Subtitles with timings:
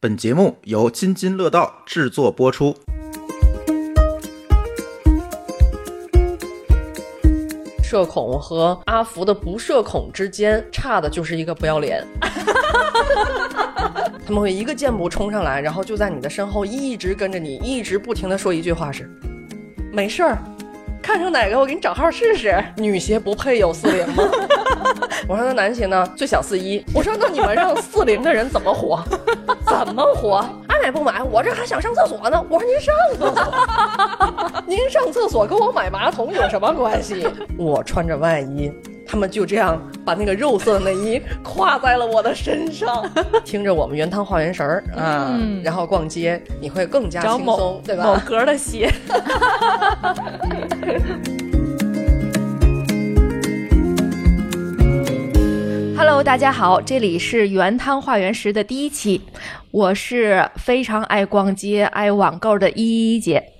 [0.00, 2.72] 本节目由津津乐道制作播出。
[7.82, 12.06] 社恐和阿福的不社恐之间差的就是一个不要脸。
[14.24, 19.10] 他们会一个箭步冲上来，然后就在你的身后一直跟着你，一直不停的说一句话是
[19.92, 20.38] ：“没事儿，
[21.02, 24.22] 看上哪个我给你找号试试。”女鞋不配有四零吗？
[25.26, 26.06] 我说那男鞋呢？
[26.16, 26.84] 最小四一。
[26.94, 29.04] 我说那你们让四零的人怎么活？
[29.84, 30.44] 怎么活？
[30.68, 31.22] 爱买不买？
[31.22, 32.44] 我这还想上厕所呢。
[32.48, 37.26] 我说您上厕所， 您上厕所跟我买马桶有什么关系？
[37.56, 38.72] 我穿着外衣。
[39.10, 43.10] 他们就这样把那个肉色内衣挎在了我的身上，
[43.42, 48.04] 听着我们原汤化原食儿啊，然后逛街你会更加轻松，对吧？
[48.04, 48.92] 某格的鞋。
[55.96, 59.22] Hello，大家好，这里是原汤化原食的第一期，
[59.70, 63.52] 我是非常爱逛街、爱网购的依依姐。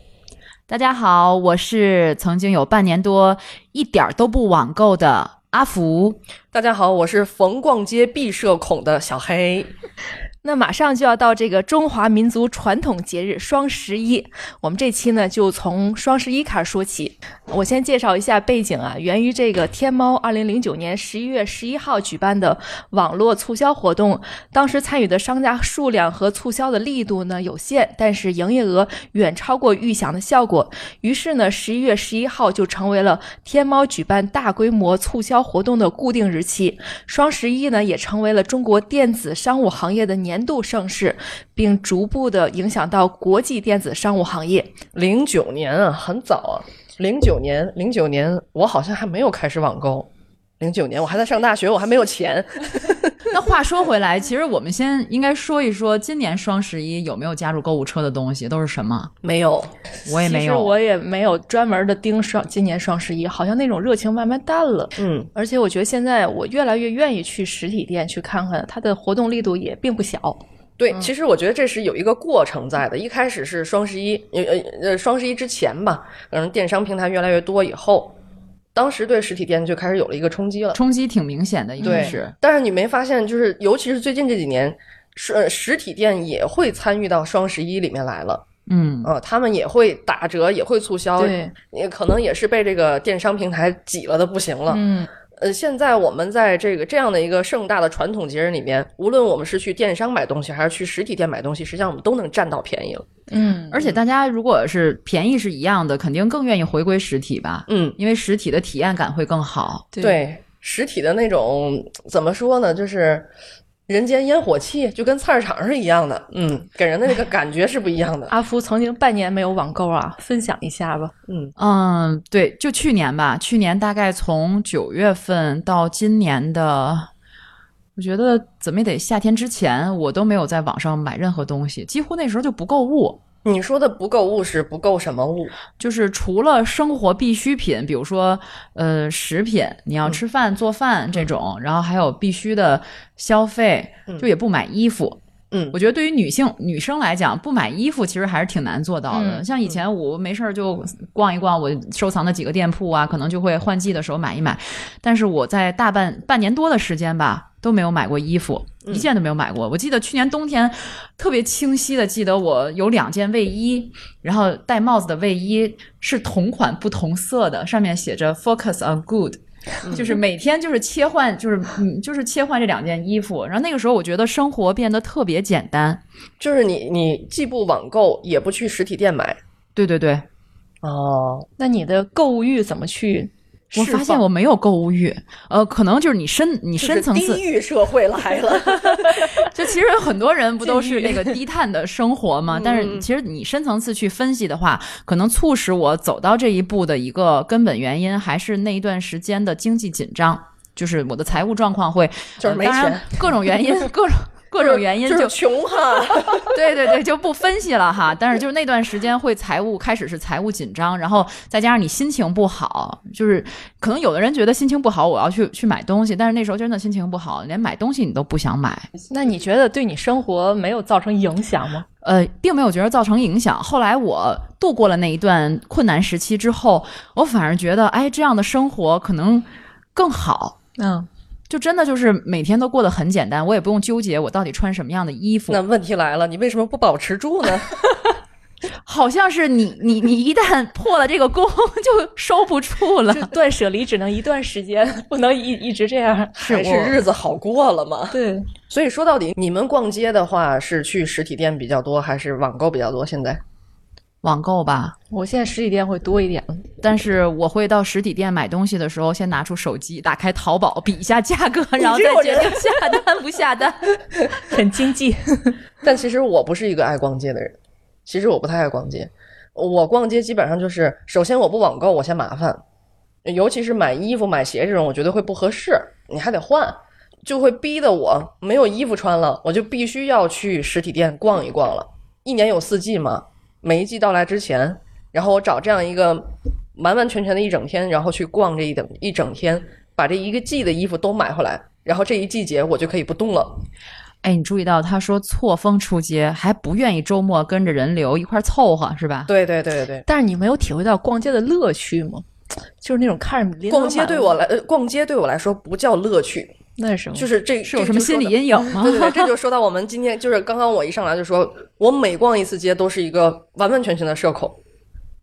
[0.67, 3.37] 大家好，我是曾经有半年多
[3.73, 6.23] 一点儿都不网购的阿福。
[6.51, 9.67] 大家好，我是逢逛街必社恐的小黑。
[10.43, 14.27] 那马上就要到这个中华民族传统节日双十一，
[14.61, 17.19] 我们这期呢就从双十一开始说起。
[17.47, 22.59] 我先介绍一下背景啊，源于这个天猫二零零九年十一月十一号举办的
[22.91, 24.21] 网络促销活动，
[24.53, 30.71] 当时参与的商家数量和促销的力度呢有限，但是营业额远超过预想的效果。
[31.01, 36.79] 于是呢，十一月十一号就成为了天猫举办大规模促销活动的固定日期。
[37.07, 41.17] 双十一呢，也成为了中国电子商务行业的年年度盛事，
[41.55, 44.63] 并逐步的影响到国际电子商务行业。
[44.93, 46.55] 零九年啊，很早啊，
[46.99, 50.07] 零九年，零九年我好像还没有开始网购，
[50.59, 52.45] 零九年我还在上大学，我还没有钱。
[53.35, 59.11] 那话说回来，其实我们先应该说一说今年双十一有没有加入购物车的东西，都是什么？
[59.21, 59.65] 没有，
[60.13, 64.89] 我也没有，其实我也没有专门的盯双今年双十一，好像那种热情慢慢淡了。
[64.99, 70.39] 嗯，而且我觉得现在我越来越愿意去实体店去看看，它的活动力度也并不小。
[70.77, 72.97] 对，其实我觉得这是有一个过程在的。
[72.97, 78.15] 一开始是双十一，呃呃呃，双十一之前吧，可能电商平台越来越多以后，
[78.79, 80.73] 当时对实体店就开始有了一个冲击了。
[80.75, 82.33] 冲击挺明显的，应该是。
[82.39, 84.73] 但是你没发现，就是尤其是最近这几年，
[85.17, 88.47] 是呃实体店也会参与到双十一里面来了。
[88.71, 94.75] 嗯，啊、他们也会打折，也会促销，对，也可能也是被这个电商平台挤了的不行了。
[94.77, 95.05] 嗯，
[95.41, 103.07] 呃，现在我们在这个这样的一个盛大的传统节日里面，无论我们是去电商买东西，还是去实体店买东西，实际上我们都能占到便宜了。
[103.31, 109.87] 嗯，而且大家如果是便宜是一样的，肯定更愿意回归实体吧，嗯，因为实体的体验感会更好。
[109.91, 113.25] 对，实体的那种怎么说呢，就是
[113.89, 116.23] 人间烟火气，就跟菜市场是一样的。
[116.33, 118.29] 嗯，给人的那个感觉是不一样的。
[118.29, 121.11] 阿福曾经半年没有网购啊，分享一下吧。
[121.27, 126.95] 嗯，嗯，对，就去年吧，去年大概从九月份到今年的，
[127.97, 133.19] 我觉得怎么也得夏天之前，我都没有在网上买任何东西，几乎那时候就不购物。
[133.45, 135.47] 你说的不购物是不购什么物？
[135.79, 138.39] 就是除了生活必需品，比如说
[138.75, 142.83] 呃食品，你要吃饭、做饭这种，然后还有必须的
[143.17, 145.23] 消费，就也不买衣服。
[145.51, 149.39] 嗯我觉得对于女性女生来讲，不买衣服其实还是挺难做到的。
[149.39, 150.85] 嗯像以前我没事儿就
[151.15, 154.59] 逛一逛我收藏的几个店铺啊，可能就会换季的时候买一买。
[155.01, 159.69] 但是我在大半半年多的时间吧，都没有买过衣服，嗯一件都没有买过。
[159.69, 160.71] 我记得去年冬天
[161.17, 163.91] 特别清晰的记得我有两件卫衣，
[164.23, 169.35] 然后戴帽子的卫衣是同款不同色的，上面写着 “Focus on Good”。
[169.95, 173.45] 就是每天就是切换，就是嗯，就是切换这两件衣服。
[173.45, 176.01] 然后那个时候，我觉得生活变得特别简单。
[176.39, 179.37] 就是你你既不网购，也不去实体店买。
[179.75, 180.19] 对对对，
[180.81, 183.31] 哦，那你的购物欲怎么去？
[183.77, 185.15] 我发现我没有购物欲，
[185.51, 188.59] 呃，可能就是你深你深层次就是地，狱社会来了。
[189.53, 192.59] 就其实很多人不都 是那个低碳的生活吗？
[192.65, 200.43] 但是嗯其实你深层次去分析的话，可能促使我走到这一步的一个根本原因，还是那一段时间的经济紧张，
[200.75, 204.17] 就是我的财务状况会，就是没钱各种原因， 各种。
[204.51, 206.01] 各种原因就就是穷哈。
[206.57, 208.15] 对对对，就不分析了哈。
[208.19, 213.45] 但是就是那段时间会财务开始是财务紧张，然后再加上你心情不好，就是
[213.81, 218.77] 可能有的人觉得心情不好，我要去去买东西，但是那时候真的心情不好，连买东西你都不想买。
[219.11, 221.85] 那你觉得对你生活没有造成影响吗？
[222.01, 223.63] 呃，并没有觉得造成影响。
[223.63, 226.83] 后来我度过了那一段困难时期之后，
[227.15, 229.43] 我反而觉得，哎，这样的生活可能
[229.93, 230.59] 更好。
[230.79, 231.07] 嗯，
[231.49, 235.53] 就真的就是每天都过得很简单，我也不用纠结我到底穿什么样的衣服。
[235.53, 237.61] 那问题来了，你为什么不保持住呢？
[238.83, 241.45] 好像是你你你一旦破了这个功，
[241.85, 243.15] 就收不住了。
[243.27, 246.29] 断舍离只能一段时间，不能一一直这样。
[246.35, 248.09] 还是日子好过了嘛？
[248.11, 253.07] 对，所以说到底，你们逛街的话是去实体店比较多，还是网购比较多？
[253.07, 253.39] 现在
[254.29, 256.45] 网购吧，我现在实体店会多一点。
[256.83, 263.75] 但是我会到实体店买东西的时候，先拿出手机，打开淘宝，比一下价格，然后再决定下单不下单。
[264.51, 265.17] 很经济。
[265.83, 267.51] 但其实我不是一个爱逛街的人，
[268.05, 269.11] 其实我不太爱逛街。
[269.55, 272.57] 我逛街基本上就是，首先我不网购，我嫌麻烦，
[273.25, 275.73] 尤其是买衣服、买鞋这种，我觉得会不合适，
[276.09, 276.73] 你还得换，
[277.25, 281.85] 就会逼得我没有衣服穿了，我就必须要去实体店逛一逛了。
[282.23, 283.25] 一年有四季嘛，
[283.61, 284.77] 每一季到来之前，
[285.11, 286.15] 然后我找这样一个
[286.77, 289.63] 完完全全的一整天，然后去逛这一整一整天，
[289.95, 293.61] 把这一个季的衣服都买回来，然后这一季节我就可以不动了。
[294.23, 299.25] 哎，你注意到他说错峰出街，还不愿意周末跟着人流一块凑合，是吧？
[299.29, 300.03] 对对对对对。
[300.07, 302.21] 但是你没有体会到逛街的乐趣吗？
[302.81, 307.17] 就是那种看着逛街对我来，呃，逛街对我来说不叫乐趣，那是什么？
[307.17, 308.25] 就是这是有什么心理？
[308.25, 308.83] 阴影吗？
[308.83, 314.55] 对 对对，这就说到我们今天，就是刚刚我一上来就说，我每逛一次街都是一个完完全全的社恐。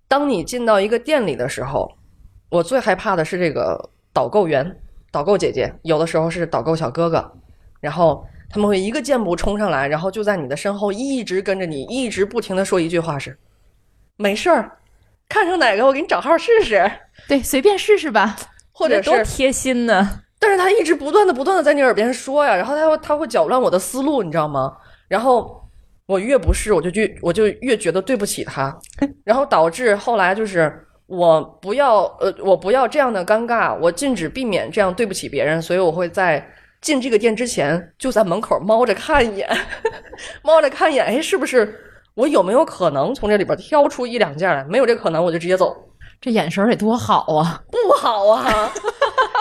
[0.08, 1.90] 当你进到一个店里的时候，
[2.50, 4.78] 我最害怕的是这个导购员、
[5.12, 7.32] 导购姐姐，有的时候是导购小哥哥，
[7.80, 13.38] 然后他们会一个箭步冲上来，然后就在你的身后一直跟着你，一直不停的说一句话是
[14.18, 14.78] ：“没事儿，
[15.30, 16.92] 看上哪个我给你找号试试。
[17.28, 18.36] 对，随便试试吧。”
[18.78, 20.20] 或者是多贴心呢。
[20.46, 24.72] 但是他一直不断的不断的在你耳边说呀，然后他会他会搅乱我的思路，你知道吗？
[25.08, 25.60] 然后
[26.06, 28.78] 我越不是，我就越我就越觉得对不起他，
[29.24, 36.48] 然后导致后来就是我不要呃我不要这样的尴尬，我禁止避免这样对不起别人，所以我会在
[36.80, 39.50] 进这个店之前就在门口猫着看一眼，
[40.44, 41.76] 猫着看一眼，哎，是不是
[42.14, 44.64] 我有没有可能从这里边挑出一两件来？
[44.66, 45.76] 没有这可能，我就直接走。
[46.22, 47.62] 这眼神得多好啊！
[47.72, 48.72] 不好啊，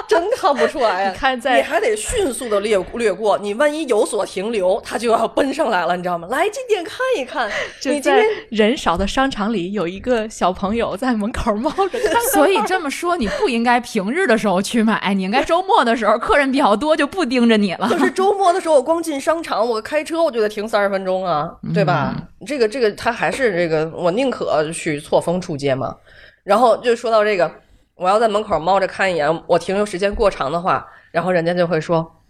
[0.07, 6.29] 真看不出来 看在你还得迅速的略略过，你万一有所停留，他就要奔上来了，你知道吗？
[6.31, 7.51] 来进店看一看，
[7.81, 12.23] 就在你今天人少的商场里，有一个小朋友在门口猫着看。
[12.33, 17.89] 所以这么说，你不应该平日的时候去买，你应该周末的时候客人比较多，就不盯着你了。
[17.89, 22.15] 可是周末的时候，我光进商场，我开车我就得停三十分钟啊，对吧？
[22.47, 25.97] 这个这个，他还是这个，我宁可去错峰出街嘛。
[26.45, 27.51] 然后就说到这个，
[27.97, 32.21] 我要在门口猫着看一眼，我停留时间过长的话，然后人家就会说：“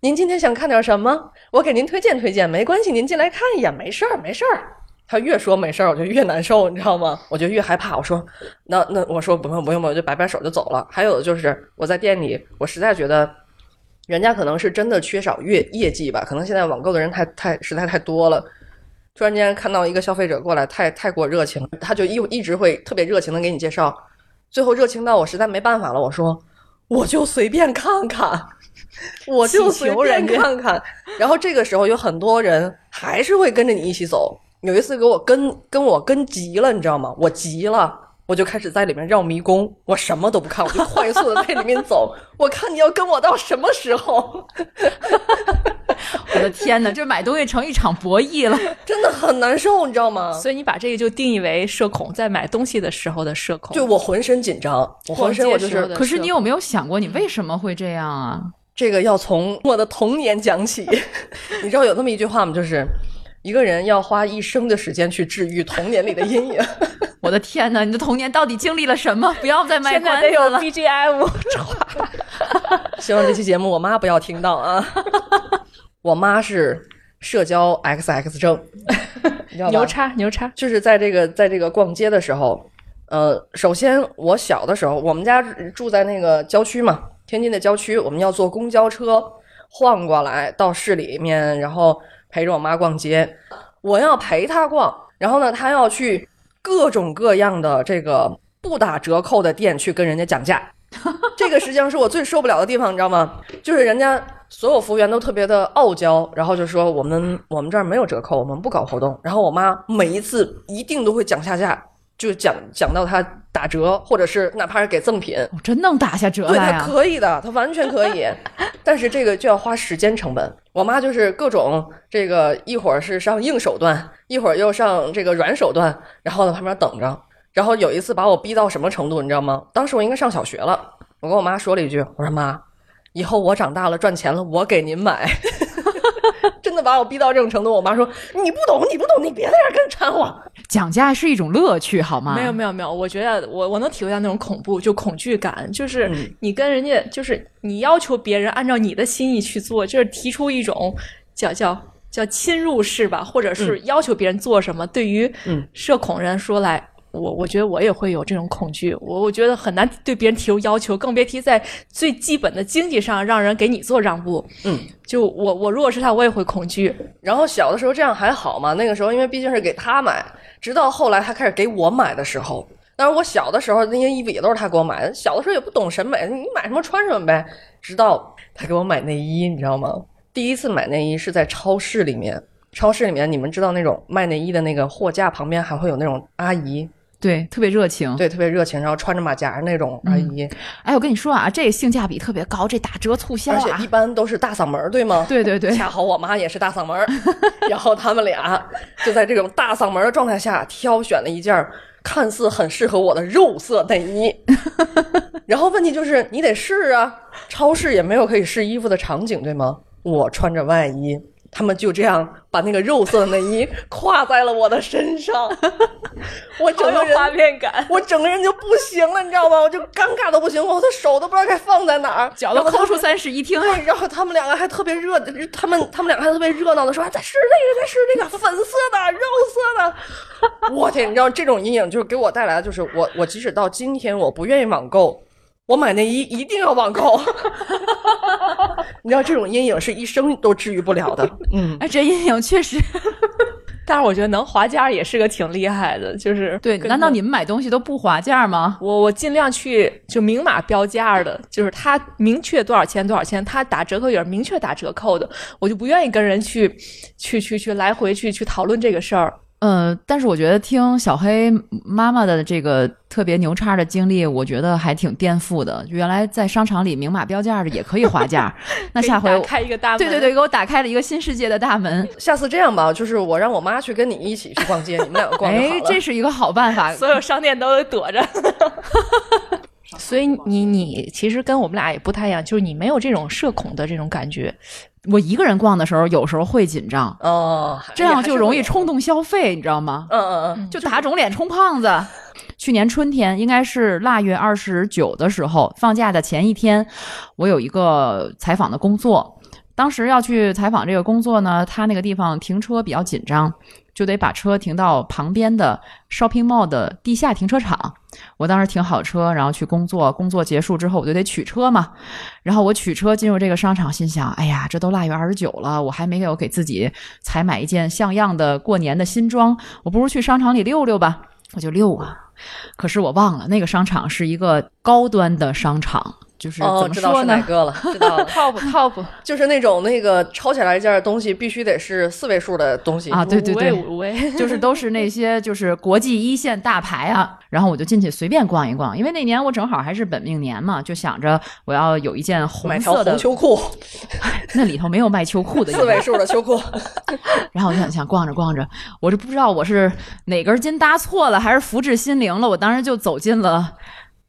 [0.00, 1.30] 您今天想看点什么？
[1.52, 4.74] 我给您推荐推荐，没关系，您进来看一眼，没事儿，没事儿。”
[5.06, 7.20] 他越说没事儿，我就越难受，你知道吗？
[7.28, 7.96] 我就越害怕。
[7.96, 8.24] 我说
[8.64, 13.30] ：“那那我说不用不用，我就摆摆手就走了。”还有的就是我在店里，我实在觉得。
[14.06, 18.44] 人家可能是真的缺少业业绩吧，可能现在网购的人太太实在太多了。
[19.16, 23.96] 突然间看到一个消费者过来，太太过热情了，他就一一直会特别热情的给你介绍，
[24.50, 26.36] 最后热情到我实在没办法了，我说
[26.88, 28.44] 我就随便看看，
[29.28, 30.82] 我就随便看看。
[31.16, 34.36] 然后这个时候有很多人还是会跟着你一起走。
[34.62, 37.14] 有一次给我跟跟我跟急了，你知道吗？
[37.16, 37.96] 我急了。
[38.26, 42.14] 我就开始在里面绕迷宫，我什么都不看，我就快速的在里面走。
[42.38, 44.46] 我看你要跟我到什么时候？
[46.34, 48.58] 我的天哪，这买东西成一场博弈了。
[48.84, 50.32] 真的很难受，你知道吗？
[50.32, 53.74] 所以你把这个就定义为社恐，在买东西的时候的社恐。
[53.76, 58.40] 就我浑身紧张，我浑身我就是可是你有没有想过，你为什么会这样啊？
[58.74, 60.88] 这个要从我的童年讲起。
[61.62, 62.52] 你知道有那么一句话吗？
[62.52, 62.84] 就是
[63.44, 66.58] 一个人要花一生的时间去治愈童年里的阴影。
[67.20, 69.30] 我的天哪，你的童年到底经历了什么？
[69.38, 70.60] 不要再卖现在得有关子了。
[70.60, 71.30] BGM，
[72.98, 74.82] 希望这期节目我妈不要听到啊。
[76.00, 76.88] 我妈是
[77.20, 78.58] 社交 XX 症，
[79.50, 79.70] 你知道吧？
[79.70, 80.50] 牛叉牛叉。
[80.56, 82.66] 就是在这个在这个逛街的时候，
[83.08, 85.42] 呃，首先我小的时候，我们家
[85.74, 89.22] 住在那个郊区嘛，天津的郊区，我们要坐公交车
[89.68, 92.00] 晃过来到市里面，然后
[92.34, 93.36] 陪着我妈逛街。
[93.80, 96.28] 我要陪她逛，然后呢，她要去
[96.60, 98.28] 各种各样的这个
[98.60, 100.60] 不打折扣的店去跟人家讲价。
[101.38, 103.34] 这个实际上是我最受不了的地方，你知道吗？
[103.62, 109.16] 就是人家所有服务员都特别的傲娇，然后就说我们我们这儿没有折扣，我们不搞活动。
[109.22, 111.80] 然后我妈每一次一定都会讲下价，
[112.18, 113.22] 就讲讲到她
[113.52, 116.80] 打折，或者是哪怕是给赠品，我真能打下折对他！
[116.84, 118.26] 可以的，他完全可以，
[118.82, 120.52] 但是这个就要花时间成本。
[120.74, 127.16] 我妈就是各种这个，一会儿是上硬手段，一会儿又上这个软手段，然后在旁边等着。
[127.52, 129.62] 然后有一次把我逼到什么程度，你知道吗？
[129.72, 132.60] 当时我应该上小学了，我跟我妈说了一句，我说妈，
[133.12, 135.30] 以后我长大了赚钱了，我给您买。
[136.74, 138.04] 真的把我逼到这种程度，我妈说
[138.34, 140.42] 你不懂，你不懂，你别在这儿跟着掺和。
[140.68, 142.34] 讲价是一种乐趣，好吗？
[142.34, 150.92] 没有没有没有，我觉得我我能体会到那种恐怖，就恐惧感，就是你跟人家，就是你要求别人按照你的心意去做，就是提出一种
[151.32, 154.84] 叫叫叫侵入式吧，或者是要求别人做什么。
[154.88, 164.44] 对于嗯社恐人说来，我我觉得我也会有这种恐惧，我我觉得很难对别人提出要求，更别提在最基本的经济上让人给你做让步。
[164.64, 166.94] 嗯，就我我如果是他，我也会恐惧。
[167.20, 170.24] 然后小的时候这样还好嘛，那个时候因为毕竟是给他买，
[170.60, 172.66] 直到后来他开始给我买的时候，
[172.96, 177.44] 但是我小的时候那些衣服也都是他给我买的，小的时候也不懂审美，你买什么穿什么呗。
[177.80, 179.94] 直到他给我买内衣，你知道吗？
[180.32, 182.42] 第一次买内衣是在超市里面，
[182.72, 186.88] 超市里面你们知道那种卖内衣的那个货架旁边还会有那种阿姨，
[187.24, 188.14] 对，特别热情。
[188.16, 190.46] 对，特别热情，然后穿着马甲那种阿姨，
[190.82, 193.86] 哎，我跟你说啊，这性价比特别高，这打折促销啊而且一！
[193.86, 195.24] 般都是大嗓门儿，对吗？
[195.26, 197.06] 对对对，恰好我妈也是大嗓门儿，
[197.70, 198.62] 然后他们俩
[199.06, 204.34] 就在这种大嗓门儿的状态下挑选了一件儿看似很适合我的肉色内衣。
[205.46, 207.14] 然后问题就是你得试啊，
[207.48, 209.78] 超市也没有可以试衣服的场景，对吗？
[210.02, 211.18] 我穿着外衣。
[211.54, 215.48] 他们就这样把那个肉色的内衣挎在了我的身上，
[216.58, 217.86] 我整个人面感。
[217.88, 219.60] 我整个人就不行了，你知道吗？
[219.60, 223.60] 我就尴尬的不行，我的手都不知道该放在哪儿，脚都抠出三室一厅。
[223.62, 225.18] 对，然后他们两个还特别热，
[225.52, 229.94] 他们他们两个还特别热闹的说：“再试那个，再试那个粉色的、肉色的。
[230.74, 235.22] ”我天，你知道这种阴影就是给我带来的，就是我我即使到今天我不愿意网购，
[235.66, 237.20] 我买内衣一定要网购。
[239.02, 241.28] 你知道这种阴影是一生都治愈不了的。
[241.52, 242.78] 嗯，哎，这阴影确实
[243.86, 246.78] 但是我觉得能划价也是个挺厉害的，就是对。
[246.78, 248.78] 难道你们买东西都不划价吗？
[248.80, 255.28] 我我尽量去就明码标价的，就是他明确多少钱多少钱，他打折扣也是明确打折扣的，
[255.58, 256.74] 我就不愿意跟人去
[257.18, 259.32] 去去去来回去去讨论这个事儿。
[259.64, 261.50] 呃，但是我觉得听小黑
[261.86, 265.82] 妈妈的这个特别牛叉的经历，我觉得还挺颠覆的。
[265.88, 268.54] 原来在商场里明码标价的也可以划价，
[268.92, 272.06] 那下回给你打开一个大门，对对对，给我打开了一个新世界的大门。
[272.18, 276.92] 下次这样吧，就是我让我妈去跟你一起去逛街，你们两个逛就好哎。，这是一个好办法。
[276.96, 278.22] 所有商店都得躲着。
[279.96, 284.54] 所以你你其实跟我们俩也不太一样，就是你没有这种社恐的这种感觉。
[285.10, 288.74] 我一个人逛的时候，有时候会紧张，哦，这样就容易冲。
[288.74, 290.08] 冲动消费，你知道吗？
[290.10, 291.88] 嗯嗯嗯，就打肿脸充胖子。
[292.58, 296.84] 去年春天，应该是腊月二十九的时候，放假的前一天，
[297.36, 299.40] 我有一个采访的工作。
[299.76, 303.50] 当时要去采访这个工作呢，他那个地方停车比较紧张，
[303.94, 307.94] 就得把车停到旁边的 shopping mall 的地下停车场。
[308.36, 310.12] 我当时停好车，然后去工作。
[310.12, 311.92] 工作结束之后，我就得取车嘛。
[312.42, 321.22] 然后我取车进入这个商场，心想：哎呀，这都腊月二十九了，我还没有给自己采买一件像样的过年的新装，我不如去商场里溜溜吧。
[321.54, 322.16] 我就溜啊，
[322.76, 327.18] 可是我忘了，那个商场是一个高端的商场，就是哦，怎么知道？
[327.18, 343.58] 是哪个了， 知道了，top top 就是那种那个抄起来一件东西必须得是四位数的东西啊对对对五位五位，就是都是那些就是国际一线大牌啊，然后我就进去随便逛一逛，因为那年我正好还是本命年嘛，就想着我要有一件红买条色的红，秋裤，
[344.54, 346.60] 那里头没有卖秋裤的，四位数的秋裤。
[347.52, 348.66] 然后我就想想逛着逛着，
[349.00, 349.90] 我就不知道我是
[350.26, 352.48] 哪根筋搭错了，还是福至心灵了。
[352.48, 353.72] 我当时就走进了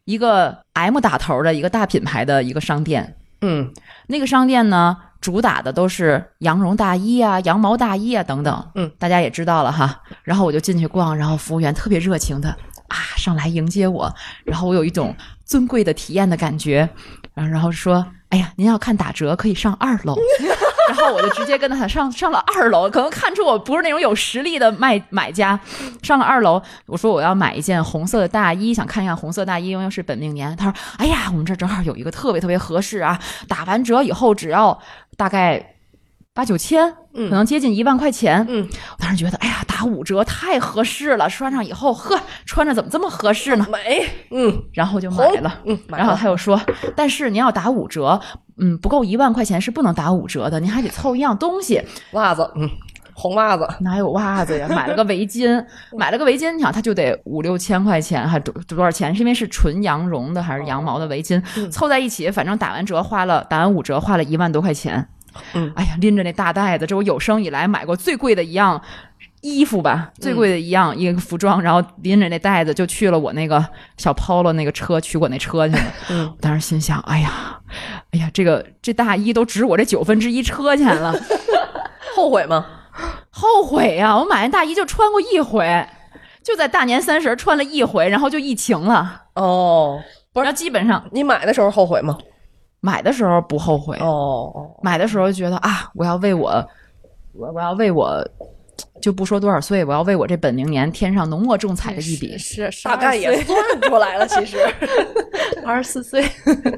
[0.06, 3.16] 一个 M 打头的一个大品牌的一个商店。
[3.42, 3.72] 嗯，
[4.08, 8.72] 那个商店呢，主打的都是羊绒大衣啊、羊毛大衣啊等等。
[8.76, 10.02] 嗯，大家也知道了哈。
[10.24, 12.50] 然后我就进去逛，然后服务员特别热情的
[12.88, 14.12] 啊上来迎接我，
[14.44, 16.90] 然后我有一种尊贵的体验的感觉，
[17.34, 20.16] 然后然后说：“哎呀，您要看打折可以上二楼。”
[20.88, 25.60] 然后我就直接跟他上上了二楼，可能看出我不是那种有实力的卖买家。
[26.04, 30.56] 上了二楼，我说我要买一件红色的大衣，想看一下红色大衣，因为是本命年。
[30.56, 34.80] 他说：“哎呀，我们这正好有一个特别特别合适啊，打完折以后只要
[35.18, 35.76] 大概
[36.34, 43.66] 八九千，嗯可能接近一万块钱。”嗯，我当时觉得，哎呀，打五折太合适了，穿上以后，呵，穿着怎么这么合适呢？
[43.72, 45.62] 美，嗯，然后就买了。
[45.66, 46.60] 嗯，买然后他又说，
[46.96, 48.22] 但是您要打五折，
[48.58, 51.82] 嗯，不够一万块钱是不能打五折的，您还得凑一样东西。
[52.14, 52.70] 袜子，嗯，
[53.14, 54.68] 红袜子，哪有袜子呀？
[54.70, 55.64] 买了个围巾，
[55.98, 59.14] 买了个围巾，你想它就得五六千块钱，还多多少钱？
[59.14, 61.42] 是因为是纯羊绒的还是羊毛的围巾？
[61.58, 65.08] 嗯凑在一起，反正打完折花了，打完五折花了一万多块钱。
[65.54, 68.82] 嗯哎呀，拎着那大袋子，这我有生以来买过最贵的一样
[69.46, 73.64] 衣服吧，最贵的一样、一个服装，然后拎着那袋子就去了我那个
[73.98, 75.84] 小 Polo 那个车取我那车去了。
[76.10, 77.60] 嗯我当时心想，哎呀，
[78.12, 81.14] 哎呀，这个这大衣都值我这九分之一车钱了，
[82.16, 82.66] 后悔吗？
[83.30, 84.18] 后悔呀！
[84.18, 85.86] 我买那大衣就穿过一回，
[86.42, 89.24] 就在大年三十穿了一回，然后就疫情了。
[89.36, 92.18] 哦，不是然后基本上你买的时候后悔吗？
[92.80, 94.06] 买的时候不后悔，哦
[94.56, 96.52] 哦，买的时候觉得啊，我要为我，
[97.34, 98.26] 我我要为我，
[99.06, 102.36] 就不说多少岁，我要为我这本命年添上浓墨重彩的一笔。
[102.40, 104.58] 是大概也算出来了，其实。
[105.64, 106.24] 二十四岁，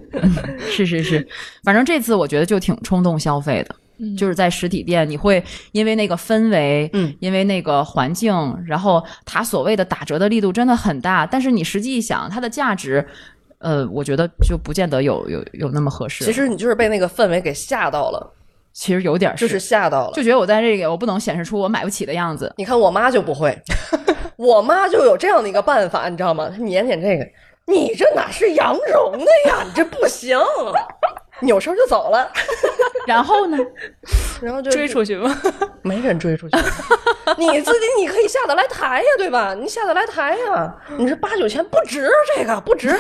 [0.69, 1.25] 是是是，
[1.63, 3.73] 反正这次我觉得就挺冲动消费的。
[4.17, 5.41] 就是在实体店，你会
[5.71, 13.07] 因为那个氛围，嗯，因为那个环境，然后它所谓的打折的力度真的很大，但是你实际一想，它的价值，
[13.59, 16.25] 呃，我觉得就不见得有有有那么合适。
[16.25, 18.33] 其实你就是被那个氛围给吓到了，
[18.79, 20.13] 其实有点就是吓到了。
[20.13, 22.53] 就觉得我在这个我不能显示出我买不起的样子。
[22.57, 23.57] 你看我妈就不会，
[24.37, 26.47] 我妈就有这样的一个办法，你知道吗？
[26.55, 27.27] 她撵撵这个，
[27.65, 29.63] 你这哪是羊绒的呀？
[29.65, 30.37] 你这不行，
[31.41, 32.31] 扭身就走了，
[33.07, 33.57] 然后呢，
[34.41, 35.35] 然后就追出去吗？
[35.83, 36.57] 没人追出去。
[37.37, 39.53] 你自己你可以下得来台呀，对吧？
[39.53, 42.97] 你下得来台呀，你这八九千不值，这个不值。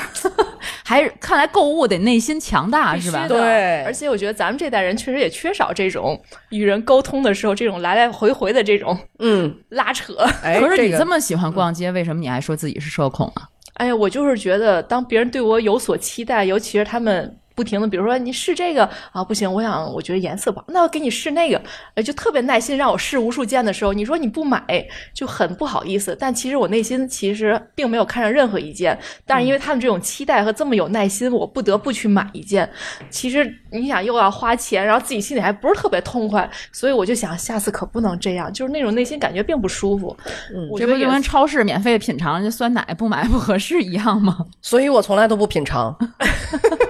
[0.83, 3.25] 还是看来购物得内心强大是吧？
[3.27, 10.13] 对而且我觉得咱们这代人确实也缺少这种与人沟通的时候，这种来来回回的这种嗯，拉扯。
[10.43, 13.47] 哎，可是你这么喜欢逛街，为什么你还说自己是社恐啊？
[13.75, 21.59] 哎呀，我就是觉得，当别人对我有所期待，尤其是他们不停的，比如说你试这个啊，不行，我想我觉得颜色不好，那我给你试那个，
[21.95, 24.63] 呃，就特别耐心让我试无数件的时候，你说你不买
[25.11, 26.15] 就很不好意思。
[26.19, 28.95] 但其实我内心其实并没有看上任何一件，
[29.25, 32.69] 但是因为他们这种期待和这么有耐心，我不得不去买一件。
[33.09, 40.15] 其实你想又要花钱，然后自己心里还不是特别痛快，所以我就想下次可不能这样，就是那种内心感觉并不舒服。
[40.53, 44.45] 嗯我觉得也这不就跟超市免费品尝这酸奶不买不合适一样吗？
[44.61, 45.97] 所以我从来都不品尝。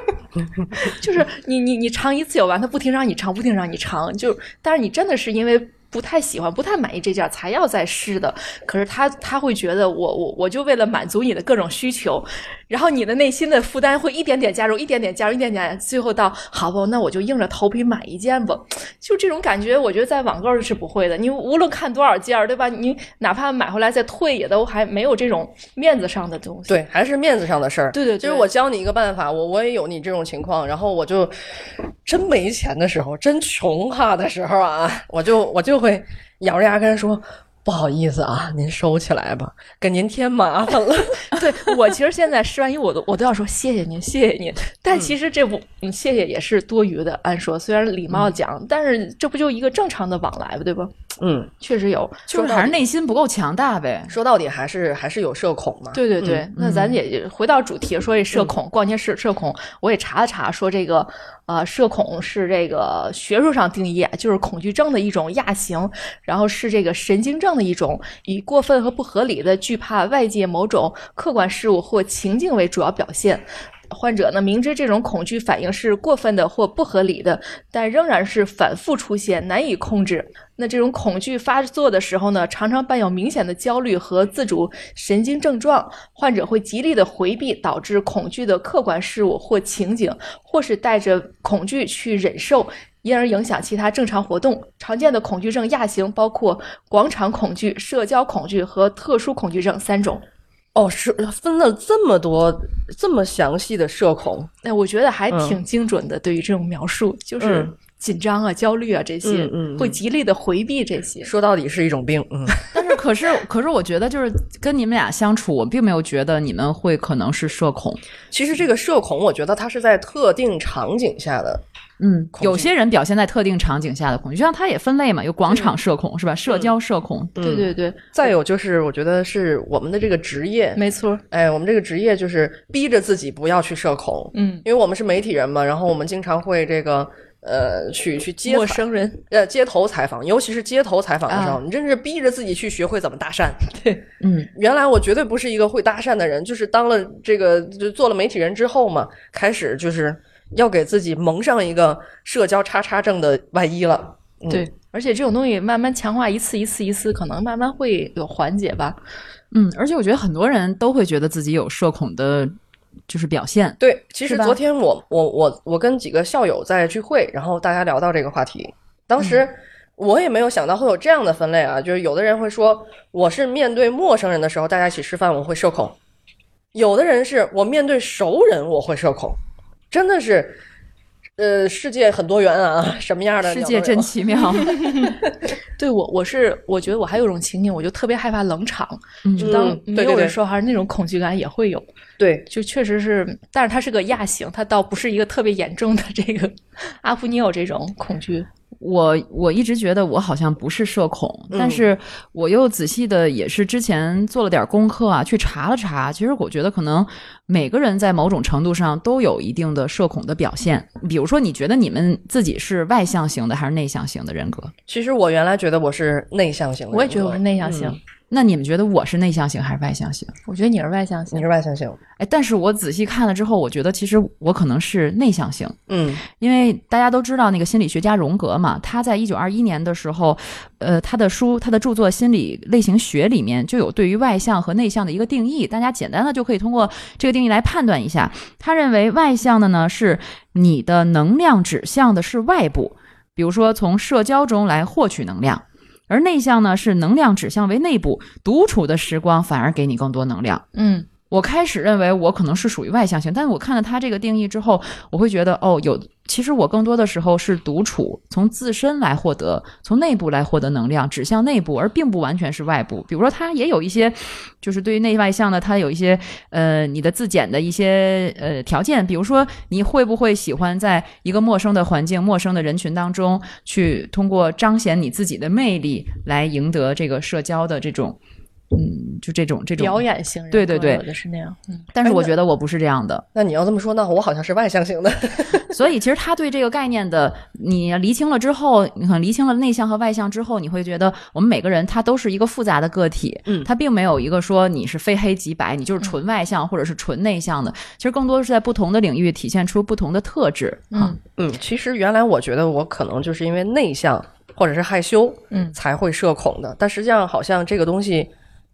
[1.01, 5.57] 就是你你你尝一次有完，他不停让你尝，不停让你尝，就但是你真的是因为
[5.89, 8.33] 不太喜欢、不太满意这件才要再试的。
[8.65, 12.23] 可是他他会觉得我我我就为了满足你的各种需求，
[12.67, 18.59] 然后你的内心的负担会一点点加入，一点点加入，一点点，最后到好不，那我就硬着头皮买一件吧。
[18.99, 21.17] 就这种感觉，我觉得在网购是不会的。
[21.17, 22.67] 你无论看多少件儿，对吧？
[22.67, 26.69] 你哪怕买回来再退，也都还没有这种面子上的东西。
[26.69, 27.91] 对，还是面子上的事儿。
[27.91, 31.29] 对对对就是我教你一个办法，我我也有你这种情况，然后我就
[32.03, 36.03] 真没钱的时候，真穷哈的时候啊，我就我就会
[36.39, 37.21] 咬着牙跟人说。
[37.67, 40.95] 不好意思啊，您收起来吧，给您添麻烦了。
[41.41, 44.53] 对我其实现在试完衣，我都我都要说谢谢您，谢谢您。
[44.81, 47.19] 但其实这不，嗯，谢谢也是多余的。
[47.23, 50.87] 按说虽然礼貌讲，但是这不就一个正常的往来吧，对吧？
[51.19, 54.05] 嗯，确实有，就是还是内心不够强大呗。
[54.07, 55.91] 说到底还是还是有社恐嘛。
[55.93, 61.05] 对对对，那咱也回到主题，说这社恐，逛街社社恐，我也查了查，说这个
[61.47, 65.89] 呃，社恐是这个学术上定义，啊就是恐惧症的一种亚型，
[66.21, 73.43] 然后是这个神经症的一种，以过分和不合理的惧怕外界某种客观事物或情境为主要表现。
[73.89, 77.39] 患者呢，明知这种恐惧反应是过分的或不合理的，
[77.71, 80.29] 但仍然是反复出现，难以控制。
[80.57, 92.67] 那这种恐惧发作的时候呢，常常伴有明显的焦虑和自主神经症状，患者会极力的回避导致恐惧的客观事物或情景，或是带着恐惧去忍受。
[93.07, 94.61] 因而影响其他正常活动。
[94.77, 100.21] 常见的恐惧症亚型包括广场恐惧、社交恐惧和特殊恐惧症三种。
[100.73, 102.55] 哦，是分了这么多
[102.95, 106.19] 这么详细的社恐，哎，我觉得还挺精准的。
[106.19, 111.23] 对于这种描述，就是嗯紧张啊、焦虑啊这些，嗯会极力的回避这些。
[111.23, 112.23] 说到底是一种病。
[112.29, 117.97] 嗯，但是可是可是我觉得就是跟你们俩相处，我并没有觉得你们会可能是社恐。
[118.29, 121.59] 其实这个社恐，我觉得它是在特定场景下的。
[121.99, 126.35] 嗯，有些人表现在特定场景下的恐惧，就像它也分类嘛，有广场社恐是吧？
[126.35, 131.17] 社交社恐，对对对，再有就是，我觉得是我们的这个职业，没错。
[131.29, 137.07] 哎，我们这个职业就是逼着自己不要去社恐，嗯，因为我们是媒体人嘛，然后我们经常会这个
[137.41, 143.49] 呃去去接采陌生人，呃街头采访，尤其是街头采访的时候，啊你真是逼着自己去学会怎么搭讪。
[143.83, 144.03] 对。
[144.23, 150.15] 嗯，原来我绝对不是一个会搭讪的人，就是当了这个就做了媒体人之后嘛，开始就是
[150.55, 154.15] 要给自己蒙上一个社交叉叉症的外衣了。
[154.39, 158.95] 嗯对，而且这种东西慢慢强化，一次一次一次，可能慢慢会有缓解吧。
[159.55, 162.47] 嗯，而且我觉得很多人都会觉得自己有社恐的，
[163.07, 163.75] 就是表现。
[163.79, 168.71] 对，其实昨天我我我我跟几个校友在聚会，然后大家聊到这个话题，
[169.07, 169.49] 当时、
[169.95, 175.91] 我也没有想到会有这样的分类啊，就是有的人会说我是面对陌生人的时候，大家一起吃饭我会社恐，
[176.73, 179.33] 有的人是我面对熟人我会社恐，
[179.89, 180.57] 真的是，
[181.37, 184.53] 呃，世界很多元啊， 什么样的世界真奇妙。
[185.79, 188.87] 对我，我是我觉得我还有一种情景，我就特别害怕冷场，
[189.39, 191.83] 就当嗯没有人说话，那种恐惧感也会有。
[192.17, 196.51] 对，就确实是，但是它是个亚型，它倒不是一个特别严重的这个
[197.01, 198.43] 阿普尼奥这种恐惧。
[198.79, 201.97] 我我一直觉得我好像不是社恐，嗯但是
[202.31, 206.11] 我又仔细的也是之前做了点功课啊，去查了查。
[206.11, 207.05] 其实我觉得可能
[207.45, 210.87] 每个人在某种程度上都有一定的社恐的表现。
[211.09, 214.63] 比如说，你觉得你们自己是外向型的还是内向型的人格？
[214.85, 220.27] 其实我原来觉得我是内向型的，我也觉得我是内向型，嗯那你们觉得我是内向型还是外向型？
[220.45, 221.41] 我觉得你是外向型你。
[221.41, 225.65] 是外向型，哎，但是我仔细看了之后，我觉得其实我可能是内向型。
[225.87, 230.37] 嗯因为大家都知道那个心理学家荣格嘛，他在一九二一年的时候，
[230.79, 238.29] 呃，他的书、他的著作《心理类型学》里面就有对于外向和内向的一个定义，大家简单的就可以通过这个定义来判断一下。
[238.59, 240.19] 他认为外向的呢是
[240.51, 242.97] 你的能量指向的是外部，
[243.33, 245.63] 比如说从社交中来获取能量。
[246.07, 250.65] 而内向呢，是能量指向为内部，独处的时光反而给你更多能量。
[250.73, 263.05] 嗯，我开始认为我可能是属于外向型，但是我看了他这个定义之后，我会觉得哦，有其实我更多的时候是独处，从自身来获得，从内部来获得能量，指向内部，而并不完全是外部。
[263.07, 264.11] 比如说，他也有一些，
[264.61, 278.17] 就是对于内外向的，他有一些呃你的自检的一些呃条件，比如说你会不会喜欢在一个陌生的环境、陌生的人群当中，去通过彰显你自己的魅力来赢得这个社交的这种。
[278.69, 281.55] 嗯，就这种这种表演型人格对对对有的是那样。
[281.69, 285.11] 嗯，但是我觉得我不是这样的，那你要这么说，那我好像是外向型的。
[285.71, 300.67] 所以其实他对这个概念的你厘清了之后，你可能厘清了内向和外向之后，你会觉得我们每个人他都是一个复杂的个体，嗯他并没有一个说你是非黑即白，你就是纯外向或者是纯内向的，其实更多是在不同的领域体现出不同的特质。
[300.91, 304.23] 啊嗯嗯，其实原来我觉得我可能就是因为内向
[304.55, 306.75] 或者是害羞，嗯才会社恐的。
[306.79, 308.27] 但实际上好像这个东西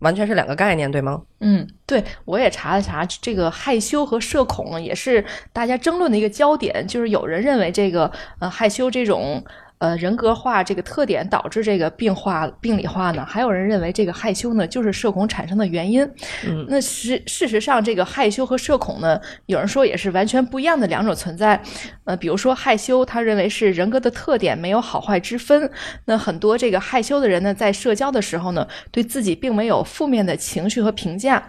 [0.03, 1.21] 完全是两个概念，对吗？
[1.39, 6.85] 嗯，对我也查了查，这个害羞和社恐也是大家争论的一个焦点。
[6.87, 9.43] 就是有人认为这个呃害羞这种
[9.83, 16.09] 呃人格化这个特点导致这个病化病理化呢，还有人认为这个害羞呢就是社恐产生的原因。
[16.47, 21.61] 嗯那实事实上，这个害羞和社恐呢，有人说也是完全不一样的两种存在。
[22.05, 25.69] 呃，比如说害羞，他认为是人格的特点，没有好坏之分。
[26.05, 31.43] 那很多这个害羞的人呢，在社交的时候呢，对自己并没有负面的情绪和评价。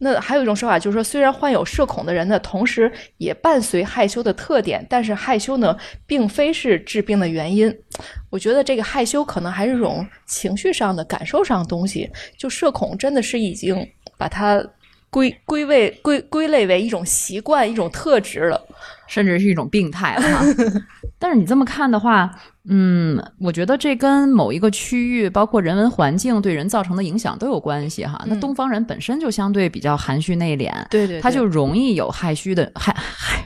[0.00, 7.76] 那还有一种说法，就是说，虽然患有社恐的人呢，同时也伴随害羞的特点，但是害羞呢，并非是治病的原因。
[8.30, 12.08] 我觉得这个害羞可能还是一种情绪上的、感受上的东西。
[12.36, 13.76] 就社恐真的是已经
[14.16, 14.64] 把它
[15.10, 18.64] 归归位归归类为一种习惯、一种特质了。
[19.08, 20.42] 甚至是一种病态了。
[21.18, 22.30] 但是你这么看的话，
[22.68, 28.22] 嗯，我觉得这跟某一个区域，包括人文环境对人造成的影响都有关系哈。
[28.26, 33.44] 那嗯东方人本身就相对比较含蓄内敛，对对他就容易有害羞的害害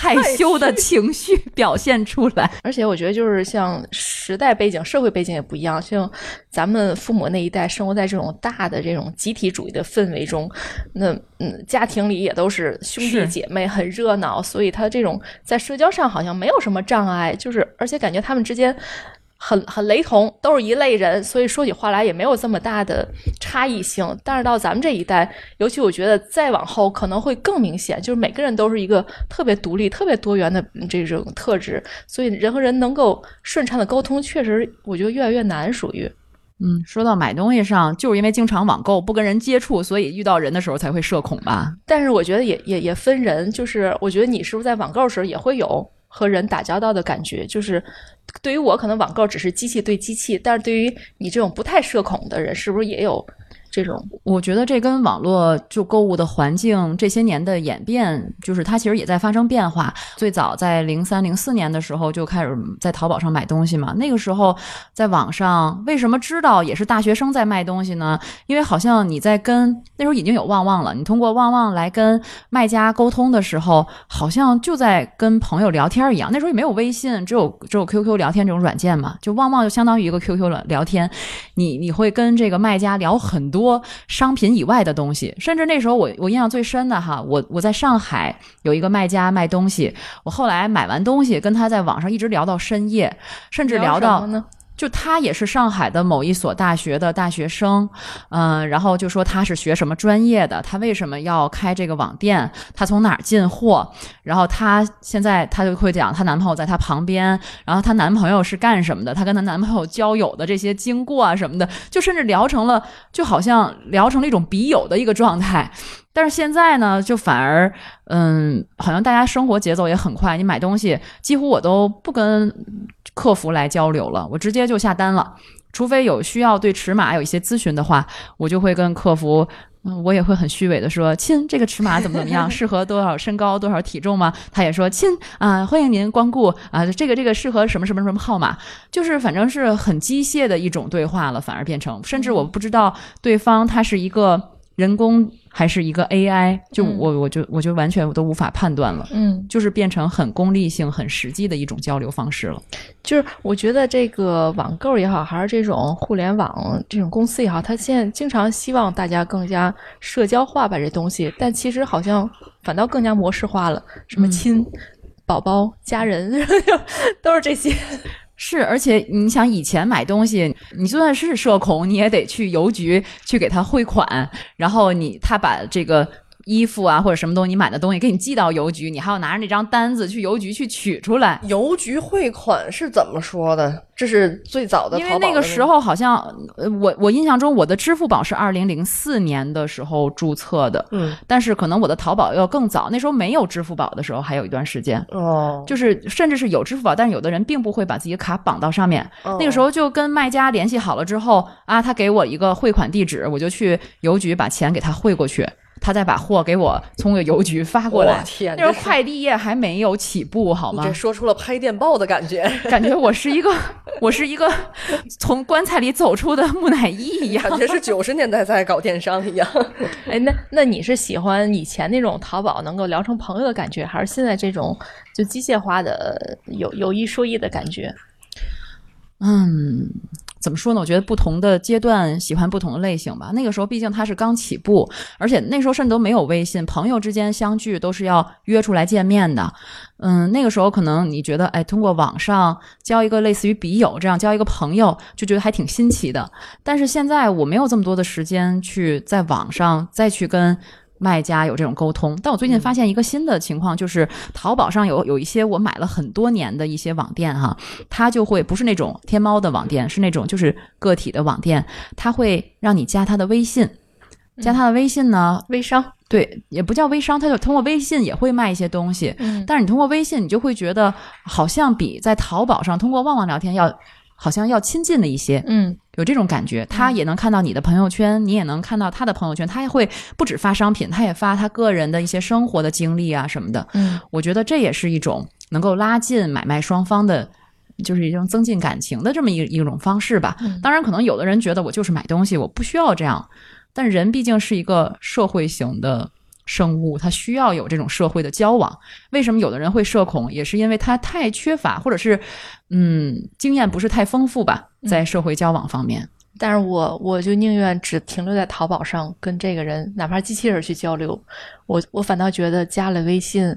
[0.00, 2.50] 害羞的情绪表现出来。
[2.62, 6.10] 而且我觉得就是像时代背景、社会背景也不一样，像
[6.50, 10.50] 咱们父母那一代生活在这种大的这种集体主义的氛围中，
[10.94, 18.74] 那嗯，家庭里也都是兄弟姐妹，很热闹，所以他这种在社交上好像没有什么障碍，就是而且感觉他们之间。
[19.42, 23.08] 很很雷同，都是一类人，所以说起话来也没有这么大的
[23.40, 24.06] 差异性。
[24.22, 36.10] 但是到咱们这一代，尤其我觉得再往后可能会更明显，就是每个人都是一个特别独立、特别多元的嗯这种特质，所以人和人能够顺畅的沟通，确实我觉得越来越难，属于。
[36.62, 41.74] 嗯，说到买东西上，就是因为经常网购，不跟人接触，所以遇到人的时候才会社恐吧？
[41.86, 47.46] 但是我觉得也也也分人，就是我觉得你是不是在网购的时候也会有和人打交道的感觉？
[47.46, 47.82] 就是
[48.42, 53.24] 对于我，可能网购只是机器对机器，但是对于你这种不太社恐的人，是不是也有
[53.70, 54.02] 这种？
[54.24, 59.92] 我觉得这跟网络就购物的环境这些年的演变，就是它其实也在发生变化。
[60.16, 64.56] 最早在零三零四年的时候就开始在淘宝上买东西嘛，那个时候
[64.92, 68.18] 在网上为什么知道也是大学生在卖东西呢？
[68.46, 76.30] 因为好像你在跟那时候已经有旺旺了，你通过旺旺来跟卖家沟通的时候，好像就在跟朋友聊天一样。
[76.32, 81.08] 那时候也没有微信，只有只有 QQ 聊天这种软件嘛，就旺旺就相当于一个 QQ 了聊天。
[81.54, 89.94] 你你会跟这个卖家聊很多多商品以外的东西，甚至那时候我我印象最深的哈，我我在上海有一个卖家卖东西，
[90.24, 93.14] 我后来买完东西跟他在网上一直聊到深夜，
[93.50, 94.26] 甚至聊到？
[94.80, 97.86] 就他也是上海的某一所大学的大学生，
[98.30, 103.86] 嗯、然后就说他是学什么专业的，他为什么要开这个网店，他从哪儿进货，
[104.22, 115.70] 然后她现在她就会讲她男朋友在她旁边，然后她男朋友是干什么的，她跟她男朋友交友的这些经过啊什么的，就甚至聊成了，就好像聊成了一种笔友的一个状态。
[116.12, 117.72] 但是现在呢，就反而，
[118.06, 122.52] 嗯，好像大家生活节奏也很快，你买东西几乎我都不跟
[123.14, 125.34] 客服来交流了，我直接就下单了。
[125.72, 128.04] 除非有需要对尺码有一些咨询的话，
[128.36, 129.46] 我就会跟客服。
[129.82, 134.30] 嗯，我也会很虚伪的说，亲，这个尺码怎么怎么样， 适合多少身高、多少体重吗？
[134.52, 138.58] 他也说，亲啊、欢迎您光顾啊、这个这个适合什么什么什么号码，
[138.90, 149.06] 就是反正是很机械的一种对话了，反而变成，甚至我不知道对方他是一个人工还是一个 AI，就嗯我我就我就完全我都无法判断了。
[149.12, 152.62] 嗯，就是变成很功利性、很实际的一种交流方式了。
[153.02, 162.30] 就是我觉得这个网购也好，还是这种互联网这种公司也好，它现在经常希望大家更加社交化吧这东西，但其实好像
[162.62, 164.66] 反倒更加模式化了，什么嗯亲、
[165.26, 166.30] 宝宝、家人，
[167.22, 167.74] 都是这些。
[168.42, 176.08] 是，而且你想以前买东西，你就算是社恐，你也得去邮局去给他汇款，然后你他把这个。
[176.44, 181.40] 衣服啊，或者什么东西，你买的东西给你寄到邮局，你还要拿着那张单子去邮局去取出来。
[181.44, 183.84] 邮局汇款是怎么说的？
[183.94, 186.16] 这是最早的因为那个时候好像，
[186.56, 195.04] 呃，我我印象中我的支付宝是二零零四年的时候注册的，嗯但是可能我的淘宝要更早，那时候没有支付宝的时候还有一段时间。
[195.10, 199.06] 哦，就是甚至是有支付宝，但是有的人并不会把自己的卡绑到上面。
[199.38, 205.46] 那个时候就跟卖家联系好了之后啊，他给我一个汇款地址，我就去邮局把钱给他汇过去，
[205.80, 208.22] 他再把货给我从个邮局发过来我。
[208.24, 210.94] 天，那时候快递业还没有起步，好吗你这？
[210.94, 213.50] 说出了拍电报的感觉， 感觉我是一个，
[214.00, 214.52] 我是一个
[215.18, 217.42] 从棺材里走出的木乃伊一样。
[217.48, 219.48] 感觉是九十年代在搞电商一样。
[220.06, 224.78] 哎，那那你是喜欢以前那种淘宝能够聊成朋友的感觉，还是现在这种
[225.14, 227.94] 就机械化的有有一说一的感觉？
[229.20, 229.88] 嗯，
[230.40, 230.80] 怎么说呢？
[230.80, 233.30] 我觉得不同的阶段喜欢不同的类型吧。
[233.34, 239.52] 那个时候毕竟他是刚起步，而且那时候甚至都没有微信，朋友之间相聚都是要约出来见面的。
[239.98, 246.32] 嗯，那个时候可能你觉得，哎，通过网上交一个类似于笔友这样交一个朋友，就觉得还挺新奇的。
[246.62, 250.56] 但是现在我没有这么多的时间去在网上再去跟。
[251.00, 257.56] 卖家有这种沟通，但我最近发现一个新的情况，就是淘宝上有有一些我买了很多年的一些网店哈，
[257.88, 261.64] 它就会不是那种天猫的网店，是那种就是个体的网店，
[261.96, 263.68] 它会让你加他的微信，
[264.40, 269.42] 加他的微信呢，微商，对，也不叫微商，他就通过微信也会卖一些东西，嗯。
[269.46, 270.92] 但是你通过微信，你就会觉得
[271.24, 273.72] 好像比在淘宝上通过旺旺聊天要
[274.22, 276.66] 好像要亲近了一些，嗯有这种感觉。
[276.66, 283.66] 他也能看到你的朋友圈，你也能看到他的朋友圈，他也会不止发商品，他也发他个人的一些生活的经历啊什么的。
[283.72, 287.26] 嗯我觉得这也是一种能够拉近买卖双方的，
[287.82, 290.36] 就是一种增进感情的这么一一种方式吧。
[290.40, 293.26] 嗯当然，可能有的人觉得我就是买东西，我不需要这样，
[293.72, 296.10] 但人毕竟是一个社会型的。
[296.46, 298.78] 生物，它需要有这种社会的交往。
[299.10, 302.18] 为什么有的人会社恐，也是因为他太缺乏，或者是
[302.68, 306.08] 嗯经验不是太丰富吧，在社会交往方面。
[306.38, 311.20] 但是我我就宁愿只停留在淘宝上跟这个人，哪怕机器人去交流，
[311.66, 313.54] 我我反倒觉得加了微信，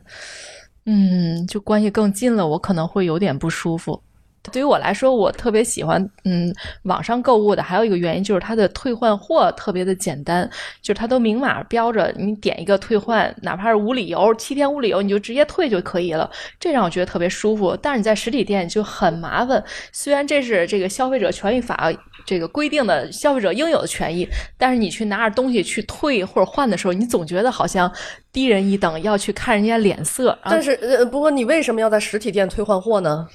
[0.85, 4.01] 嗯，就关系更近了，我可能会有点不舒服。
[4.51, 6.53] 对于我来说，我特别喜欢嗯
[6.83, 10.49] 网上购物的，还有一个原因就是它的退换货特别的简单，
[10.81, 16.29] 就是它都明码标着，你点一个退换，哪怕是无理由，七天无理由，你就直接退就可以了，
[16.59, 17.77] 这让我觉得特别舒服。
[17.81, 21.89] 但是你在实体店就很麻烦，虽然这是这个消费者权益法
[22.25, 24.27] 这个规定的消费者应有的权益，
[24.57, 27.91] 但是你去拿着东西去退或者换的时候，你总觉得好像
[28.31, 30.37] 低人一等，要去看人家脸色。
[30.43, 33.27] 但是呃，不过你为什么要在实体店退换货呢？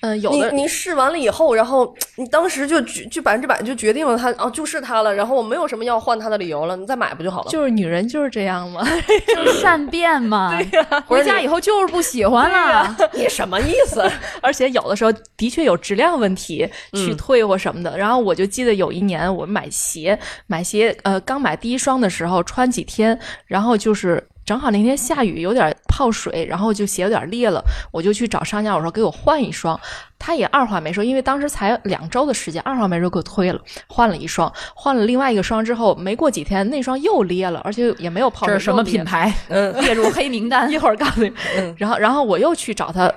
[0.00, 7.50] 嗯，有你的你试完了以后，然后你当时就决就百分之百就决定了它哦就是它了，然后我没有什么要换它的理由了，你再买不就好了？
[7.50, 8.82] 就是女人就是这样嘛。
[9.26, 10.56] 就是 善变嘛。
[10.56, 12.96] 对呀、 回家以后就是不喜欢了。
[13.12, 14.02] 你什么意思？
[14.40, 17.98] 而且有的时候的确有质量问题去退或什么的。
[17.98, 24.24] 然后我就记得有一年我买鞋，买鞋呃刚买第一双的时候穿几天，然后就是。
[24.48, 29.78] 正好那天下雨，有点泡水，然后就鞋有点裂了，我就去找商家，我说给我换一双，
[30.18, 38.54] 他也二话没说，因为当时才两周的时间，二话没说给我退了，换了一双，换了另外一个双之后，没过几天那双又裂了，而且也没有泡水。
[38.54, 39.30] 这是什么品牌？
[39.48, 40.72] 嗯 列入黑名单。
[40.72, 41.30] 一会儿告诉你。
[41.76, 43.12] 然后，然后我又去找他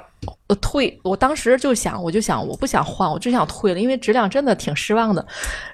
[0.48, 5.26] 呃退，我当时就想，我就想我不想换，我就想退了，因为质量真的挺失望的。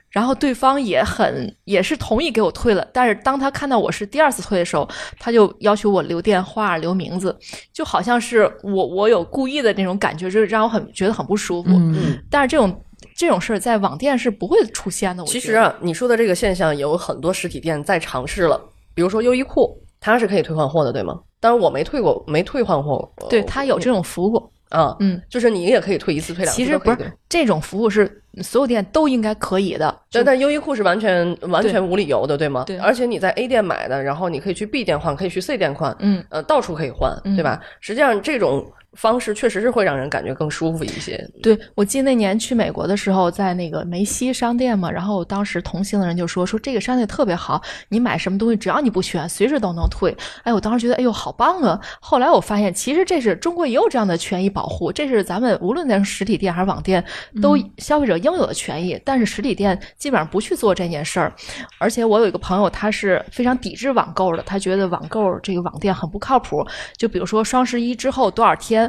[0.10, 4.88] 然后对方也很也是同意给我退了，但是当他看到我是第二次退的时候，
[5.20, 7.38] 他就要求我留电话、留名字，
[7.74, 11.70] 就好像是我我有故意的那种感觉，就是让我很觉得很不舒服。
[11.74, 12.84] 嗯，但是这种
[13.16, 15.24] 这种事儿在网店是不会出现的。
[15.24, 18.60] 我其实啊，你说的这个现象有很多实体店在尝试了，
[18.96, 21.20] 比如说优衣库，它是可以退换货的，对吗？
[21.40, 23.08] 但是我没退过，没退换货。
[23.30, 27.12] 对他有这种服务，啊，嗯，就是你也可以退一次、退两次其实不是。
[27.30, 30.02] 这种服务是所有店都应该可以的。
[30.12, 32.64] 但但优衣库是完全完全无理由的，对吗？
[32.66, 37.62] 对而且你在 A 店买的，然后你可以去 B 店换，可以去 C 店换，嗯，呃，到处可以换，嗯对吧？
[37.80, 38.66] 实际上这种
[38.98, 41.18] 方式确实是会让人感觉更舒服一些。
[41.42, 50.14] 对，我记得那年去美国的时候，在那个梅西商店嘛，然后当时同行的人就说说这个商店特别好，你买什么东西只要你不选，随时都能退。
[50.44, 51.80] 哎，我当时觉得哎呦好棒啊！
[52.00, 57.04] 后来我发现，其实这是中国也有这样的权益保护，这是咱们无论在实体店还是网店，
[57.42, 59.00] 都消费者应有的权益。
[59.06, 61.32] 但是实体店基本上不去做这件事儿，
[61.78, 66.66] 而且我有一个朋友，他是非常抵制网购的，他觉得网购这个网店很不靠谱。
[66.98, 68.87] 就比如说双十一之后多少天，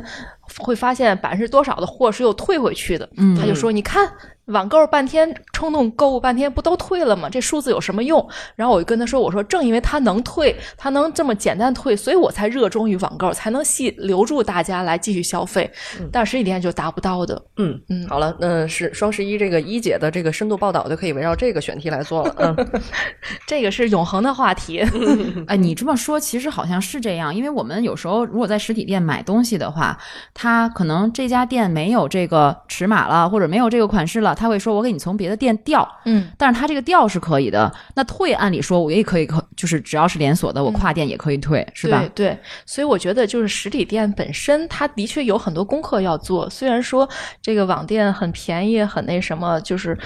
[0.59, 3.09] 会发现百分之多少的货是又退回去的。
[3.17, 4.11] 嗯他就说：“你看
[4.49, 7.29] 网购半天，冲动购物半天，不都退了吗？
[7.31, 15.71] 这数字有什么用？”然后我就跟他说：“我说正因为他能退，他能这么简单退，所以我才热衷于网购，才能吸留住大家来继续消费。
[16.13, 17.41] 但实体店就达不到的。
[17.57, 22.35] 嗯嗯好了，那是双十一这个一姐的这个深度报道就可以围绕这个选题来做了。
[22.39, 22.83] 嗯，
[23.47, 24.83] 这个是永恒的话题。
[25.47, 29.99] 哎，你这么说其实好像是这样，因为我们有时候如果在实体店买东西的话，
[30.33, 37.71] 他可能这家店没有这个尺码了，或者没有这个款式了，他会说我给你从别的店调，嗯，但是他这个调是可以的。
[37.95, 42.01] 那退按理说我也可以，可就是只要是连锁的，我跨店也可以退，是吧？
[42.15, 46.49] 对对，所以我觉得就是实体店本身，它的确有很多功课要做。
[46.49, 47.09] 虽然说
[47.43, 49.99] 这个网店很便宜，很那什么，就是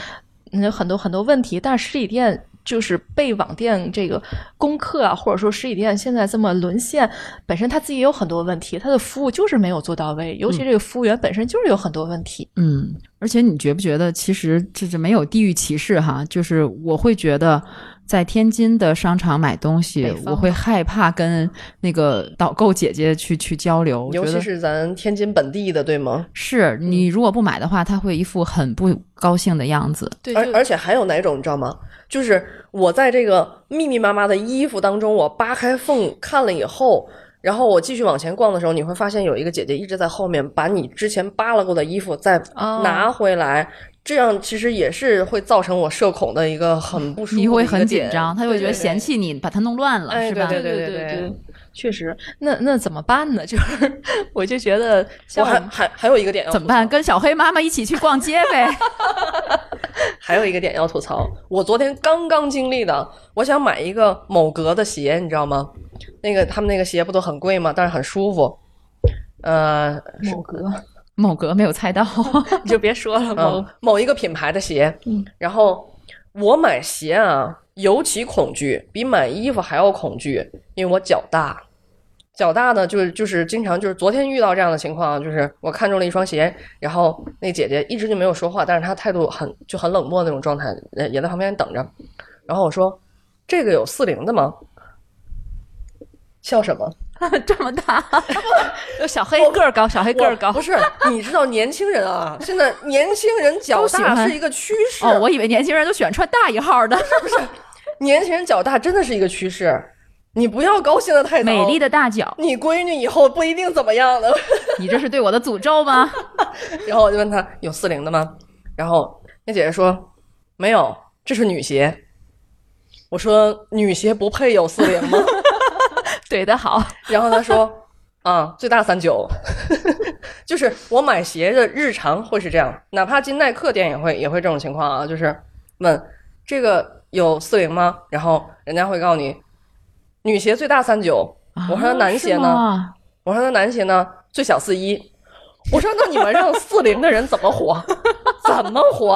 [0.53, 2.45] 嗯有很多很多问题，但是实体店。
[2.65, 4.23] 就是被网店这个
[4.57, 7.09] 攻克啊，或者说实体店现在这么沦陷，
[7.47, 12.49] 本身他自己也有很多问题，他的服务就是没有做到位，尤其这个服务员本身就是有很多问题。
[12.57, 16.25] 嗯，而且你觉不觉得，其实这这没有地域歧视哈？
[16.27, 17.63] 就是我会觉得，
[18.07, 21.49] 在天津的商场买东西我会害怕跟
[21.81, 26.27] 那个导购姐姐去去交流，尤其是咱天津本地的，对吗？
[26.35, 30.11] 是你如果不买的话，他会一副很不高兴的样子。
[30.23, 31.75] 对，而而且还有哪种你知道吗？
[32.09, 37.09] 就是我在这个密密麻麻的衣服当中，我扒开缝看了以后，
[37.41, 43.67] 然后我继续往前逛的时候，你会发现有一个姐姐一直在后面把你之前扒拉过的衣服再哦拿回来。
[44.05, 50.47] 这样其实也是会造成我社恐的一个很不舒服你会很紧张，他会觉得嫌弃你把它弄乱了，哎是吧？
[50.47, 51.33] 对对对对对，
[51.73, 52.17] 确实。
[52.41, 53.45] 那那怎么办呢？
[53.47, 56.89] 就是我就觉得我还像我们还还有一个点要怎么办？
[56.89, 58.69] 跟小黑妈妈一起去逛街呗。
[60.19, 65.71] 还有一个点要吐槽，我昨天刚刚经历的，我想买一个某格的鞋，你知道吗？
[66.23, 67.73] 那个他们那个鞋不都很贵吗？
[67.75, 68.59] 但是很舒服。
[69.43, 70.59] 呃，某格，
[71.15, 72.07] 某格没有猜到，
[72.65, 75.87] 你就别说了，某嗯，某一个品牌的鞋，嗯，然后
[76.33, 81.63] 我买鞋啊，尤其恐惧，比买衣服还要恐惧，因为我脚大。
[82.35, 91.87] 脚大呢，就是就是经常就是昨天遇到这样的情况，就是我看中了一双鞋，然后那姐姐一直就没有说话，但是她态度很就很冷漠那种状态，呃也在旁边等着。
[92.47, 92.99] 然后我说
[93.47, 94.53] ：“这个有四零的吗？”
[96.43, 96.91] 笑什么？
[97.47, 98.05] 这么大，
[98.99, 100.61] 就小黑个儿高，小黑个儿高不。
[100.61, 100.77] 是，
[101.09, 105.07] 你知道年轻人啊， 现在年轻人脚大是一个趋势。
[105.07, 107.37] 哦，我以为年轻人都喜欢穿大一号的，不是
[108.01, 109.81] 年轻人脚大真的是一个趋势，
[110.35, 111.45] 你不要高兴的太早。
[111.45, 114.37] 美丽的大脚，你闺女以后不一定怎么样的。
[114.81, 116.11] 你这是对我的诅咒吗？
[116.89, 118.29] 然后我就问她有四零的吗？
[118.77, 120.13] 然后那姐姐说
[120.57, 121.97] 没有，这是女鞋。
[123.11, 125.19] 我说女鞋不配有四零吗？
[126.33, 127.71] 怼得好， 然后他说
[128.23, 129.29] 啊，最大三九。
[130.47, 135.39] 就是我买鞋的日常会是这样，哪怕进耐克店也会也会这种情况啊，就是
[135.79, 136.03] 问
[136.47, 137.99] 这个有四零吗？
[138.11, 139.37] 然后人家会告诉你，
[140.23, 141.37] 女鞋最大三九。
[141.71, 142.43] 我说男鞋呢？
[142.43, 142.95] 呢？
[143.25, 144.07] 我说那男鞋呢？
[144.33, 145.11] 最小四一。
[145.71, 147.81] 我说那你们让四零的人怎么活？
[148.47, 149.15] 怎么活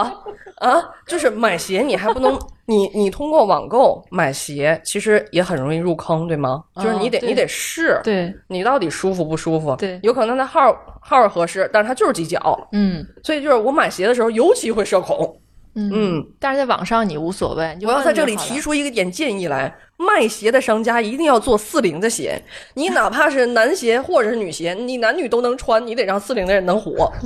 [0.59, 0.83] 啊？
[1.07, 6.63] 就是买鞋你还不能，你你通过网购买鞋，其实也很容易入坑，对吗？
[6.77, 9.75] 就是你得、哦你得试，对，你到底舒服不舒服？
[9.77, 15.41] 对有可能他号号合适，但是它就是挤脚，嗯所以就是我买鞋的时候尤其会社恐。
[15.79, 22.43] 嗯嗯，但是在网上你无所谓，我要在这里提出一个点建议来：卖鞋的商家一定要做四零的鞋，
[22.75, 27.13] 你 哪怕是男鞋或者是女鞋，你男女都能穿，你得让四零的人能火。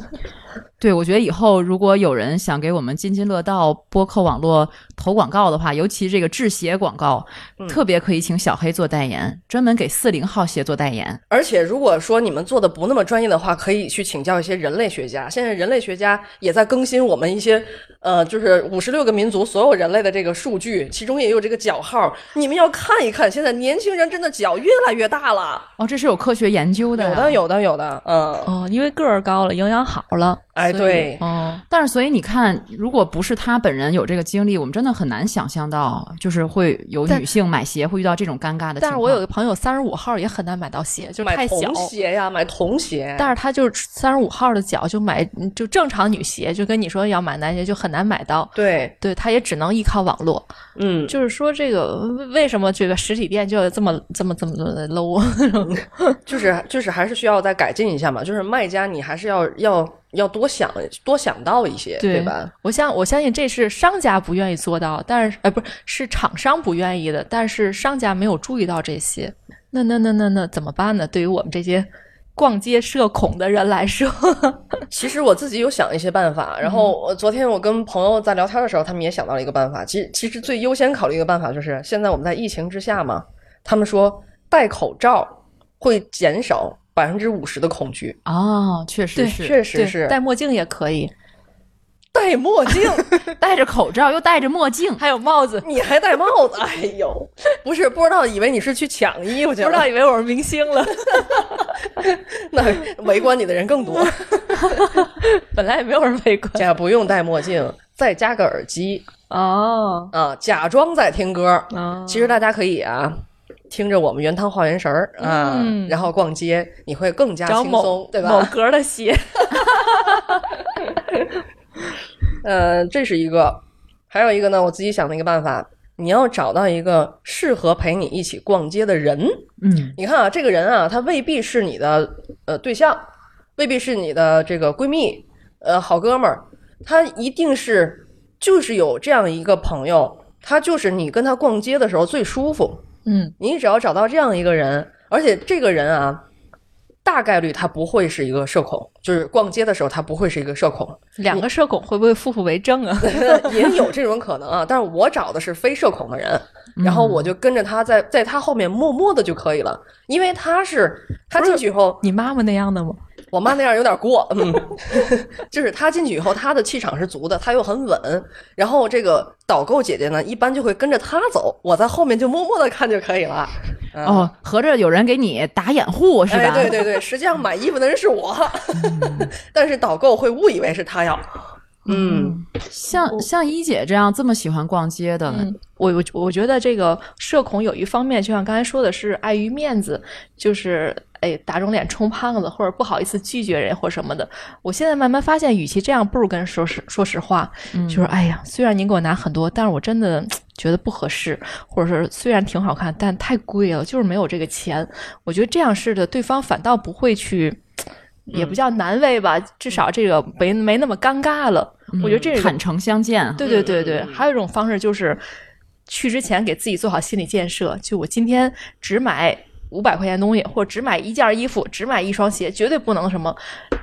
[0.80, 4.66] 对，我觉得以后如果有人想给我们津津乐道播客网络
[4.96, 7.24] 投广告的话，尤其这个制鞋广告，
[7.68, 11.20] 特别可以请小黑做代言，专门给四零号鞋做代言。
[11.28, 15.28] 而且如果说你们做的不那么专业的话，可以去请教一些人类学家。
[15.28, 17.62] 现在人类学家也在更新我们一些，
[18.00, 23.30] 呃，就是五十六个民族所有人类的这个数据，其中也有这个脚号，你们要看一看。
[23.30, 30.38] 现在年轻人真的脚越来越大了，哦，这是有科学研究的呀，有的，有的，有的，嗯，哦，因为个儿高了，营养好了。
[30.52, 38.82] 哎，对，哦，但是，所以你看，如果不是他本人有这个经历，我们真的很难想象到，就是会有女性买鞋会遇到这种尴尬的情况。
[38.82, 41.88] 但是我有个朋友三十五号也很难买到鞋，就买太小童。
[41.88, 43.14] 鞋呀，买童鞋。
[43.18, 45.24] 但是他就是三十五号的脚，就买
[45.56, 48.50] 就正常女鞋，就跟你说要买男鞋就很难买到。
[48.54, 50.46] 对，对，他也只能依靠网络。
[50.76, 55.22] 嗯，就是说，这个为为什么这个实体店就要这么这么这么的 low？
[56.26, 58.24] 就是就是还是需要再改进一下嘛。
[58.24, 60.68] 就是卖家，你还是要要要多想
[61.04, 62.52] 多想到一些，对吧？
[62.62, 69.32] 我相我相信这是商家不愿意做到，但是呃不是是厂商不愿意的，但是商家没有注意到这些。
[69.70, 71.06] 那那那那那怎么办呢？
[71.06, 71.86] 对于我们这些
[72.40, 74.10] 逛街社恐的人来说，
[74.88, 79.84] 其实我自己有想一些办法，然后我昨天我跟朋友在聊天的时候，他们也想到了一个办法。
[79.84, 83.22] 其实其实最优先考虑一个办法就是，现在我们在疫情之下嘛，
[83.62, 85.28] 他们说戴口罩
[85.78, 91.06] 会减少百分之五十的恐惧，哦，确实是确实是戴墨镜也可以，
[92.12, 92.90] 戴墨镜，
[93.38, 95.62] 戴着口罩又戴着墨镜，还有帽子。
[95.66, 97.28] 你还戴帽子， 哎呦，
[97.62, 100.84] 不是不知道，以为你是去抢衣服去了，不知道以为我是明星了，
[102.50, 102.62] 那
[103.04, 104.04] 围观你的人更多。
[105.54, 106.50] 本来也没有人围观。
[106.54, 109.04] 这不用戴墨镜，再加个耳机。
[109.28, 111.62] 哦，啊，假装在听歌。
[111.70, 112.04] 哦。
[112.08, 113.12] 其实大家可以啊，
[113.70, 115.86] 听着我们原汤化原食儿啊，嗯。
[115.88, 118.30] 然后逛街，你会更加轻松，对吧？
[118.30, 118.48] 某吧？
[118.52, 119.16] 格的鞋，
[122.44, 123.60] 呃，这是一个，
[124.06, 129.18] 还有一个呢，我自己想的一个办法，你要找到一个适合陪你一起逛街的人。
[129.62, 132.08] 嗯，你看啊，这个人啊，他未必是你的
[132.46, 132.98] 呃对象，
[133.56, 135.24] 未必是你的这个闺蜜，
[135.58, 136.42] 呃好哥们儿，
[136.84, 138.06] 他一定是
[138.38, 142.78] 就是有这样一个朋友，他就是你跟他逛街的时候最舒服。
[143.04, 146.24] 嗯，你只要找到这样一个人，而且这个人啊，
[147.12, 152.96] 大概率他不会是一个社恐，就是逛街的时候他不会是一个社恐，两个社恐会不会夫妇为证啊？
[153.52, 154.64] 也有这种可能啊。
[154.68, 156.40] 但是我找的是非社恐的人，
[156.76, 160.96] 然后我就跟着他在在他后面默默的就可以了，因为他是
[161.28, 162.94] 他进去以后，你妈妈那样的吗？
[163.30, 164.52] 我妈那样有点过，嗯，
[165.50, 168.24] 就是她进去以后，她的气场是足的，她又很稳。
[168.54, 173.48] 然后这个导购姐姐呢，一般就会跟着她走，我在后面就默默的看就可以了。
[173.94, 176.42] 嗯、哦，合着有人给你打掩护是吧？
[176.42, 178.36] 哎，对对对，实际上买衣服的人是我，
[179.52, 181.18] 但是导购会误以为是她要。
[181.86, 190.00] 嗯，像像一姐这样这么喜欢逛街的，嗯，我我我觉得这个社恐有一方面，就像刚才说的是碍于面子，
[190.36, 194.28] 就是哎打肿脸充胖子，或者不好意思拒绝人或什么的。
[194.62, 197.50] 我现在慢慢发现，与其这样，不如跟人说实说实话，
[197.88, 204.86] 就是哎呀，虽然您给我拿很多，但是我真的觉得不合适，或者是虽然挺好看，但太贵了，就是没有这个钱。
[205.24, 207.62] 我觉得这样式的，对方反倒不会去。
[208.26, 211.74] 也不叫难为吧，至少这个没没那么尴尬了。
[212.00, 213.34] 我觉得这是坦诚相见。
[213.36, 215.18] 对对对对，还有一种方式就是，
[215.88, 219.36] 去之前给自己做好心理建设，就我今天只买
[219.70, 223.34] 五百块钱东西，或者只买一件衣服，只买一双鞋，绝对不能什么。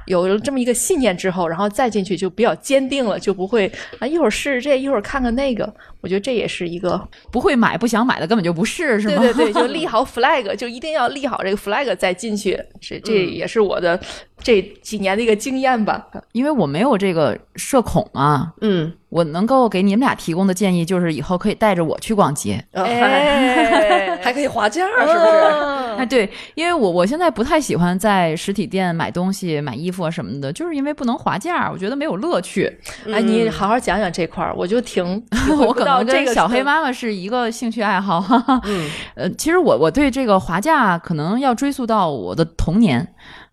[0.06, 3.70] 有了这么一个信念之后，然后再进去就比较坚定了，就不会
[4.00, 5.74] 啊一会儿试试这，一会儿看看那个。
[6.00, 9.18] 我觉得这也是一个，不会买、不想买的根本就不是，是吗？
[9.18, 12.58] 对对对，就立 好 flag，就一定要立好这个 flag 再进去。
[12.80, 14.00] 这这嗯也是我的
[14.42, 16.08] 这几年的一个经验吧。
[16.32, 22.64] 因为我没有这个社恐啊，嗯，我能够给你们俩提供的建议就是，以后可以带着我去逛街。
[22.74, 25.98] 啊哎还 还可以划价，是不是？
[25.98, 32.72] 哎，对，因为我我现在不太喜欢在实体店买东西、买衣服啊什么的，就是因为不能划价，我觉得没有乐趣。
[33.12, 35.24] 哎，你好好讲讲这块儿，我就挺
[35.60, 38.20] 我可能跟小这个是黑妈妈是一个兴趣爱好。
[38.22, 38.62] 哈哈。
[38.66, 43.08] 嗯 呃，其实我我对这个划价可能要追溯到我的童年。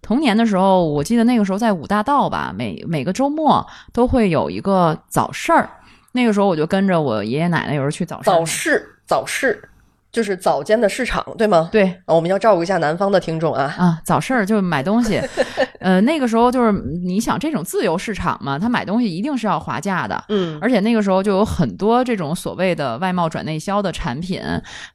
[0.05, 5.69] 童年的时候，我记得那个时候在五大道吧，每每个周末都会有一个早市儿。
[6.13, 8.25] 那个时候我就跟着我爷爷奶奶有时候去早市。
[8.27, 9.67] 早市早市
[10.15, 11.69] 就是早间的市场，对吗？
[11.73, 13.65] 对，啊，我们要照顾一下南方的听众啊。
[13.77, 15.21] 啊，早市儿就是买东西，
[15.81, 16.71] 呃，那个时候就是
[17.05, 24.41] 你想这种自由市场嘛，他买东西一定是要划价的，嗯而且那个时候就有很多这种所谓的外贸转内销的产品，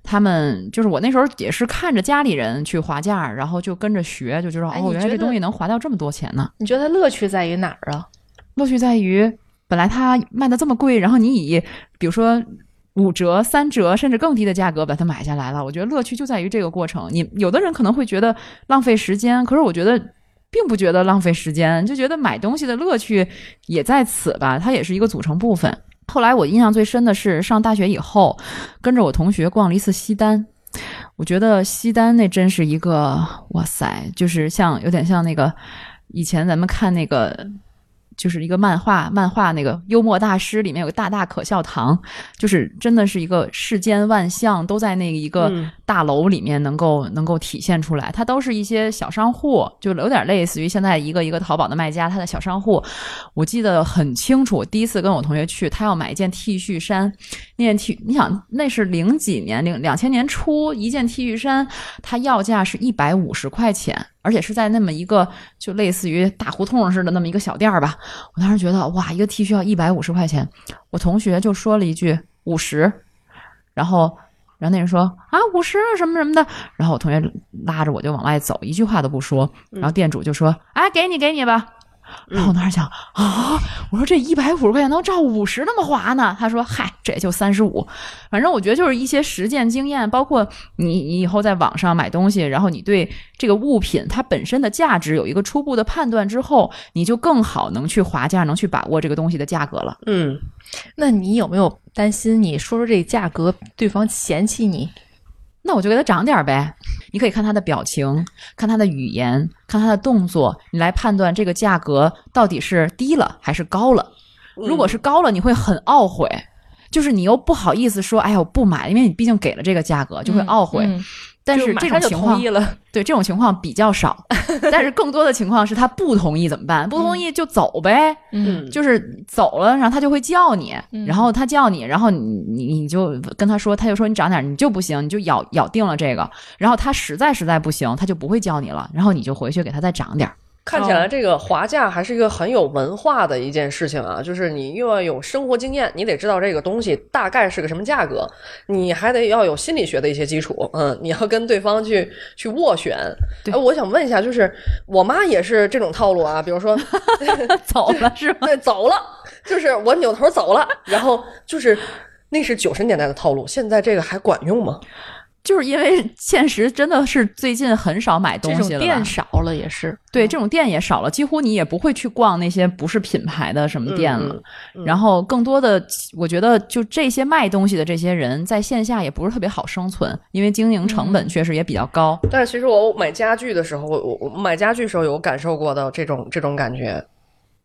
[0.01, 6.49] 他们就是我那时候也是看着家里人去划价，然后就跟着学，就知道哦，哎你觉得原来这东西能划到这么多钱呢。
[6.59, 8.07] 你觉得乐趣在于哪儿啊？
[8.55, 11.61] 乐趣在于，本来它卖的这么贵，然后你以
[11.97, 12.41] 比如说
[12.99, 17.09] 五折、三折甚至更低的价格把它买下来了，我觉得乐趣就在于这个过程。
[17.11, 18.35] 你有的人可能会觉得
[18.67, 19.99] 浪费时间，可是我觉得。
[20.51, 23.27] 并不觉得浪费时间，就觉得买东西的乐趣
[23.67, 25.71] 也在此吧，它也是一个组成部分。
[26.07, 28.35] 后来我印象最深的是上大学以后，
[28.81, 30.43] 跟着我同学逛了一次西单，
[31.17, 35.53] 我觉得西单那真是一个哇塞，就是像有点像那个
[36.07, 37.47] 以前咱们看那个。
[38.19, 41.97] 就是一个漫画，漫画那个幽默大师里面有个大大可笑堂，
[42.37, 48.11] 就是真的是一个世间万象都在那一个嗯大楼里面能够、能够体现出来。
[48.11, 52.83] 它都是一些小商户，就有点类似于现在一个一个淘宝的卖家，他的小商户。
[53.33, 57.09] 我记得很清楚，第一次跟我同学去，他要买一件 T 恤衫，
[57.55, 61.65] 那件 T，你想那是零几年，零两千年初一件 T 恤衫，
[62.03, 64.05] 它要价是一百五十块钱。
[64.29, 65.27] 而且是在那么一个
[65.57, 67.95] 就类似于大胡同似的那么一个小店儿吧，
[68.35, 70.47] 我当时觉得哇，一个 T 恤要一百五十块钱，
[70.91, 72.93] 我同学就说了一句五十，
[73.73, 74.15] 然后
[74.59, 77.19] 然后那人说啊五十什么什么的，然后我同学
[77.65, 81.73] 拉着我就往外走，一句话都不说，然后店主就说啊给你给你吧。
[82.27, 83.59] 然后我当时想啊，
[83.91, 86.35] 我说这一百五十块钱能照五十那么划呢？
[86.39, 87.87] 他说嗨，这也就三十五。
[88.29, 99.97] 反正我觉得就是一些实践经验，包括你你以后在网上买东西，然后你对这个物品它本身的价值有一个初步的判断之后，你就更好能去划价，能去把握这个东西的价格了。
[100.05, 100.39] 嗯，
[100.95, 104.89] 那你有没有担心你说出这价格，对方嫌弃你？
[105.61, 106.73] 那我就给他涨点儿呗。
[107.11, 114.11] 你可以看他的表情，看他的语言，看他的动作，你来判断这个价格到底是低了还是高了。
[114.55, 116.27] 如果是高了，你会很懊悔，
[116.91, 120.85] 就是你又不好意思说，哎呀，我不买，因为你毕竟给了这个价格，就会懊悔。
[120.85, 121.03] 嗯
[121.41, 122.39] 但是这种情况
[122.91, 124.23] 对这种情况比较少，
[124.71, 126.87] 但是更多的情况是他不同意怎么办？
[126.87, 136.29] 不同意就走呗，嗯就是走了，然后他就会叫你，嗯然后他叫你，然后你你你就跟他说，他就说你涨点儿，你就不行，你就咬咬定了这个，
[136.59, 140.35] 然后他实在实在不行，他就不会叫你了，然后你就回去给他再涨点儿。
[140.69, 148.29] 看起来这个划价还是一个很有文化的一件事情啊，就是你又要有生活经验，你得知道这个东西大概是个什么价格，
[148.67, 152.95] 你还得要有心理学的一些基础，嗯，你要跟对方去去斡旋。
[153.43, 154.53] 对哎，我想问一下，就是
[154.85, 156.77] 我妈也是这种套路啊，比如说
[157.65, 158.37] 走了是吗？
[158.41, 158.95] 对走了，
[159.43, 161.75] 就是我扭头走了，然后就是
[162.29, 164.79] 那是九十年代的套路，现在这个还管用吗？
[165.43, 169.97] 就是因为现实真的是最近很少买东西了店少了也是。
[170.11, 174.35] 对，这种店也少了，几乎你也不会去逛那些不是品牌的什么店了。
[174.35, 175.83] 嗯嗯然后更多的，
[176.17, 182.19] 我觉得就这些卖东西的这些人，在线下也不是特别好生存，因为经营成本确实也比较高。
[182.31, 187.03] 但是其实我买家具的时候，我我我买家具的时候有感受过的这种这种感觉，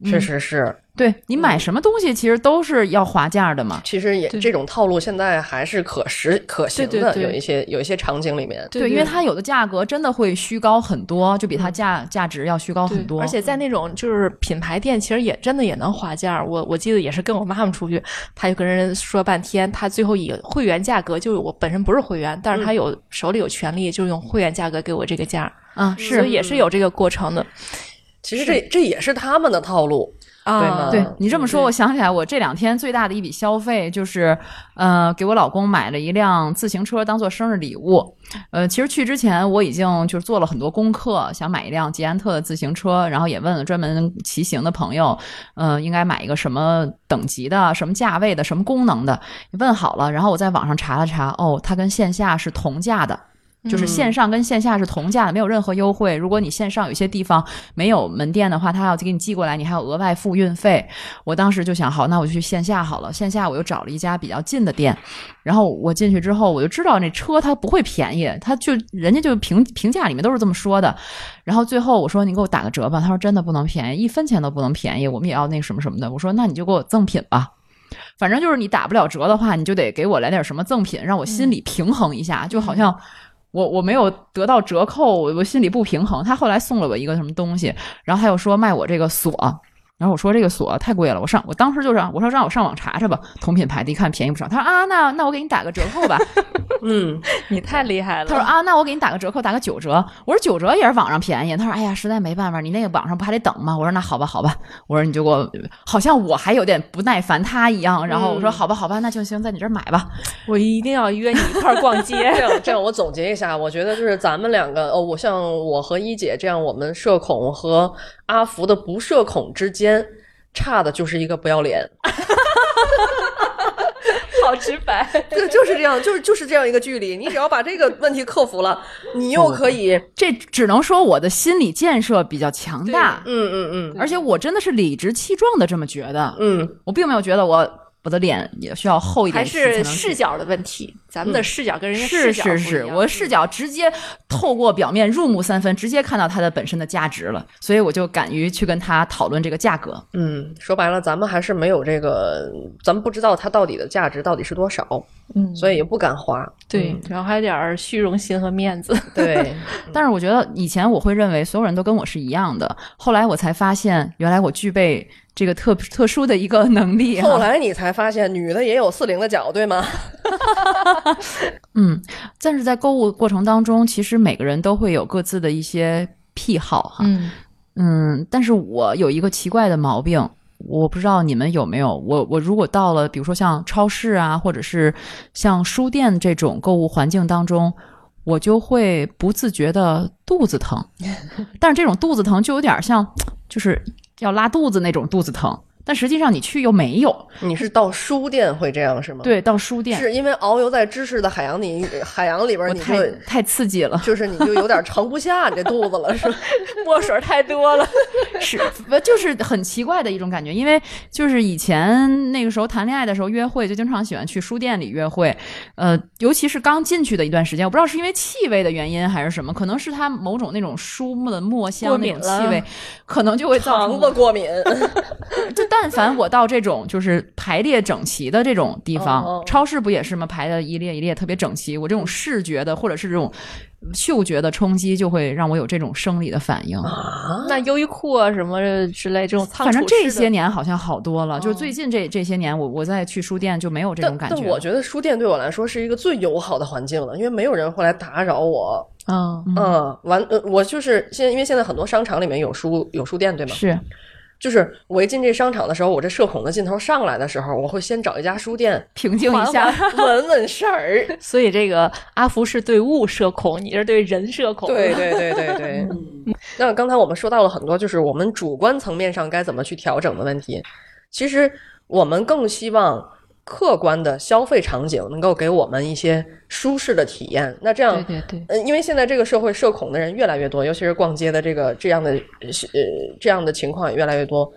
[0.05, 0.75] 确实是。
[0.97, 3.81] 对你买什么东西，其实都是要划价的嘛。
[3.83, 8.65] 其实也这种套路现在还是可实可行的，对对对有一些有一些场景里面。
[8.71, 13.21] 对，因为它有的价格真的会虚高很多，就比它价价值要虚高很多。
[13.21, 16.41] 而且在那种就是品牌店，其实也真的也能划价。
[16.45, 18.01] 我我记得也是跟我妈妈出去，
[18.33, 27.45] 她就跟人说半天，她最后以会员价格，就是我本身不是会员，但是她有手里有权利，就用会员价格给我这个价，啊，所以是也是有这个过程的
[28.25, 30.13] 其实这这也是他们的套路。
[30.43, 30.89] 啊。
[30.91, 34.37] 对你这么说，我想起来，我这两天最大的一笔消费就是，
[34.75, 38.17] 呃，给我老公买了一辆自行车当做生日礼物。
[38.51, 45.17] 呃，其实去之前我已经就是做了很多功课，想买一辆捷安特的自行车，然后也问了专门骑行的朋友，
[45.55, 49.19] 呃，应该买一个什么等级的、什么价位的、什么功能的，
[49.59, 53.19] 问好了，然后我在网上查了查，哦，它跟线下是同价的。
[53.69, 56.17] 就是线上跟线下是同价的，没有任何优惠。
[56.17, 57.43] 如果你线上有些地方
[57.75, 60.87] 没有门店的话，他要给你寄过来，你还要额外付运费。
[61.25, 63.13] 我当时就想，好，那我就去线下好了。
[63.13, 64.97] 线下我又找了一家比较近的店，
[65.43, 70.95] 然后我进去之后，我就知道那车它不会便宜，他就人家就评评价里面都是这么说的。
[71.43, 76.13] 然后最后我说你给我打个折吧，他说真的不能便宜，一分钱都不能便宜，我们也要那什么什么的。
[76.13, 77.49] 我说那你就给我赠品吧。
[78.19, 82.97] 反正就是你打不了折的话，你就得给我来点什么赠品，让我心里平衡一下，就好像
[83.55, 86.25] 我我没有得到折扣，我我心里不平衡。
[86.25, 89.33] 他后来送了我一个什么东西，然后他又说卖我这个锁，
[89.97, 94.49] 然后我说这个锁太贵了，我上我当时就让我说让我上网查查吧，同品牌的，一看便宜不少。
[94.49, 96.19] 他说啊，那那我给你打个折扣吧。
[96.83, 97.19] 嗯，
[97.49, 98.29] 你太厉害了。
[98.29, 100.05] 他说啊，那我给你打个折扣，打个九折。
[100.27, 101.57] 我说九折也是网上便宜。
[101.57, 103.77] 他说哎呀，实在没办法，你那个网上不还得等吗？
[103.79, 104.55] 我说那好吧，好吧。
[104.89, 105.49] 我说你就给我，
[105.87, 108.05] 好像我还有点不耐烦他一样。
[108.07, 110.09] 然后我说好吧，好吧，那就行，在你这儿买吧。
[110.49, 112.17] 我一定要约你一块儿逛街。
[112.35, 117.91] 这样这样，我总结一下，我觉得就是咱们两个，哦，我像我和一姐这样，我们社恐和
[118.27, 119.84] 阿福的不社恐之间，
[120.53, 121.89] 差的就是一个不要脸。
[124.45, 125.09] 好直白。
[125.31, 127.17] 对，就是这样，就是就是这样一个距离。
[127.17, 128.79] 你只要把这个问题克服了，
[129.15, 136.37] 你又可以，这只能说我的心理建设比较强大，嗯嗯嗯而且我真的是理直气壮的这么觉得。
[136.39, 137.67] 嗯，我并没有觉得我
[138.05, 143.91] 我的脸也需要厚一点还是视角的问题，咱们的视角跟人家是视角不是我视角直接
[144.29, 150.05] 透过表面入木三分，直接看到它的本身的价值了，所以我就敢于去跟他讨论这个价格。
[150.13, 152.53] 嗯，说白了，咱们还是没有这个，
[152.83, 154.87] 咱们不知道它到底的价值到底是多少，
[155.35, 156.47] 嗯，所以也不敢花。
[156.69, 158.95] 对，然后还有点虚荣心和面子。
[159.15, 159.55] 对，
[159.95, 167.29] 但是我觉得以前我会认为所有人都跟我是一样的，后来我才发现，原来我具备这个特特殊的一个能力、啊。
[167.29, 169.85] 后来你才发现，女的也有四零的脚，对吗？
[171.75, 172.01] 嗯，
[172.41, 177.05] 但是在购物过程当中，其实每个人都会有各自的一些癖好哈。
[177.05, 177.31] 嗯，
[177.75, 180.29] 嗯，但是我有一个奇怪的毛病，
[180.59, 181.97] 我不知道你们有没有。
[181.97, 184.95] 我我如果到了，比如说像超市啊，或者是
[185.35, 187.73] 像书店这种购物环境当中，
[188.23, 190.83] 我就会不自觉的肚子疼。
[191.59, 193.05] 但是这种肚子疼就有点像，
[193.49, 193.83] 就是
[194.25, 195.61] 要拉肚子那种肚子疼。
[195.85, 197.15] 但实际上你去又没有。
[197.41, 204.01] 你是到书店会这样是吗？，对，到书店是因为遨游在知识的海洋里，海洋里边你太就太刺激了。
[204.05, 206.37] 就 是你就有点盛不下你这肚子了，是吧？
[206.85, 207.87] 墨水太多了。
[208.41, 208.59] 是
[208.89, 210.53] 不就是很奇怪的一种感觉？
[210.53, 210.81] 因为
[211.11, 215.37] 就是以前那个时候谈恋爱的时候约会，就经常喜欢去书店里约会，
[215.75, 222.63] 呃，尤其是刚进去的一段时间，我不知道是因为气味的原因还是什么，可能是它某种那种书的墨香那种气味，
[223.07, 224.47] 可能就会造肠成子过敏，
[225.55, 230.27] 就但凡我到这种就是排列整齐的这种地方，哦哦超市不也是吗？
[230.27, 233.31] 排的一列一列特别整齐，我这种视觉的或者是这种
[233.93, 236.79] 嗅觉的冲击，就会让我有这种生理的反应。
[236.79, 244.43] 啊，那优衣库啊什么之类这种仓反正这些年好像好多了，就是哦最近这这些年，我我再去书店就没有这种感觉了。
[244.43, 248.87] 但我觉得书店对我来说是一个最友好的环境了，因为没有人会来打扰我。
[249.07, 253.55] 嗯嗯，完，呃，我就是现在，因为现在很多商场里面有书有书店，对吗？
[253.55, 253.79] 是
[254.39, 259.75] 就是我一进这商场的时候，我这社恐的劲头上来的时候，我会先找一家书店平静一下。
[259.97, 261.07] 稳稳神儿。
[261.19, 264.69] 所以这个阿福是对物社恐，你是对人社恐。
[264.69, 265.89] 对对对对对。
[266.59, 270.63] 那刚才我们说到了很多，就是我们主观层面上该怎么去调整的问题。
[271.11, 271.51] 其实
[271.87, 273.03] 我们更希望
[273.45, 277.55] 客观的消费场景能够给我们一些舒适的体验。
[277.61, 282.19] 那这样，对对对，呃，因为现在这个社会社恐的人越来越多，尤其是逛街的这个这样的呃
[283.21, 284.51] 这样的情况也越来越多。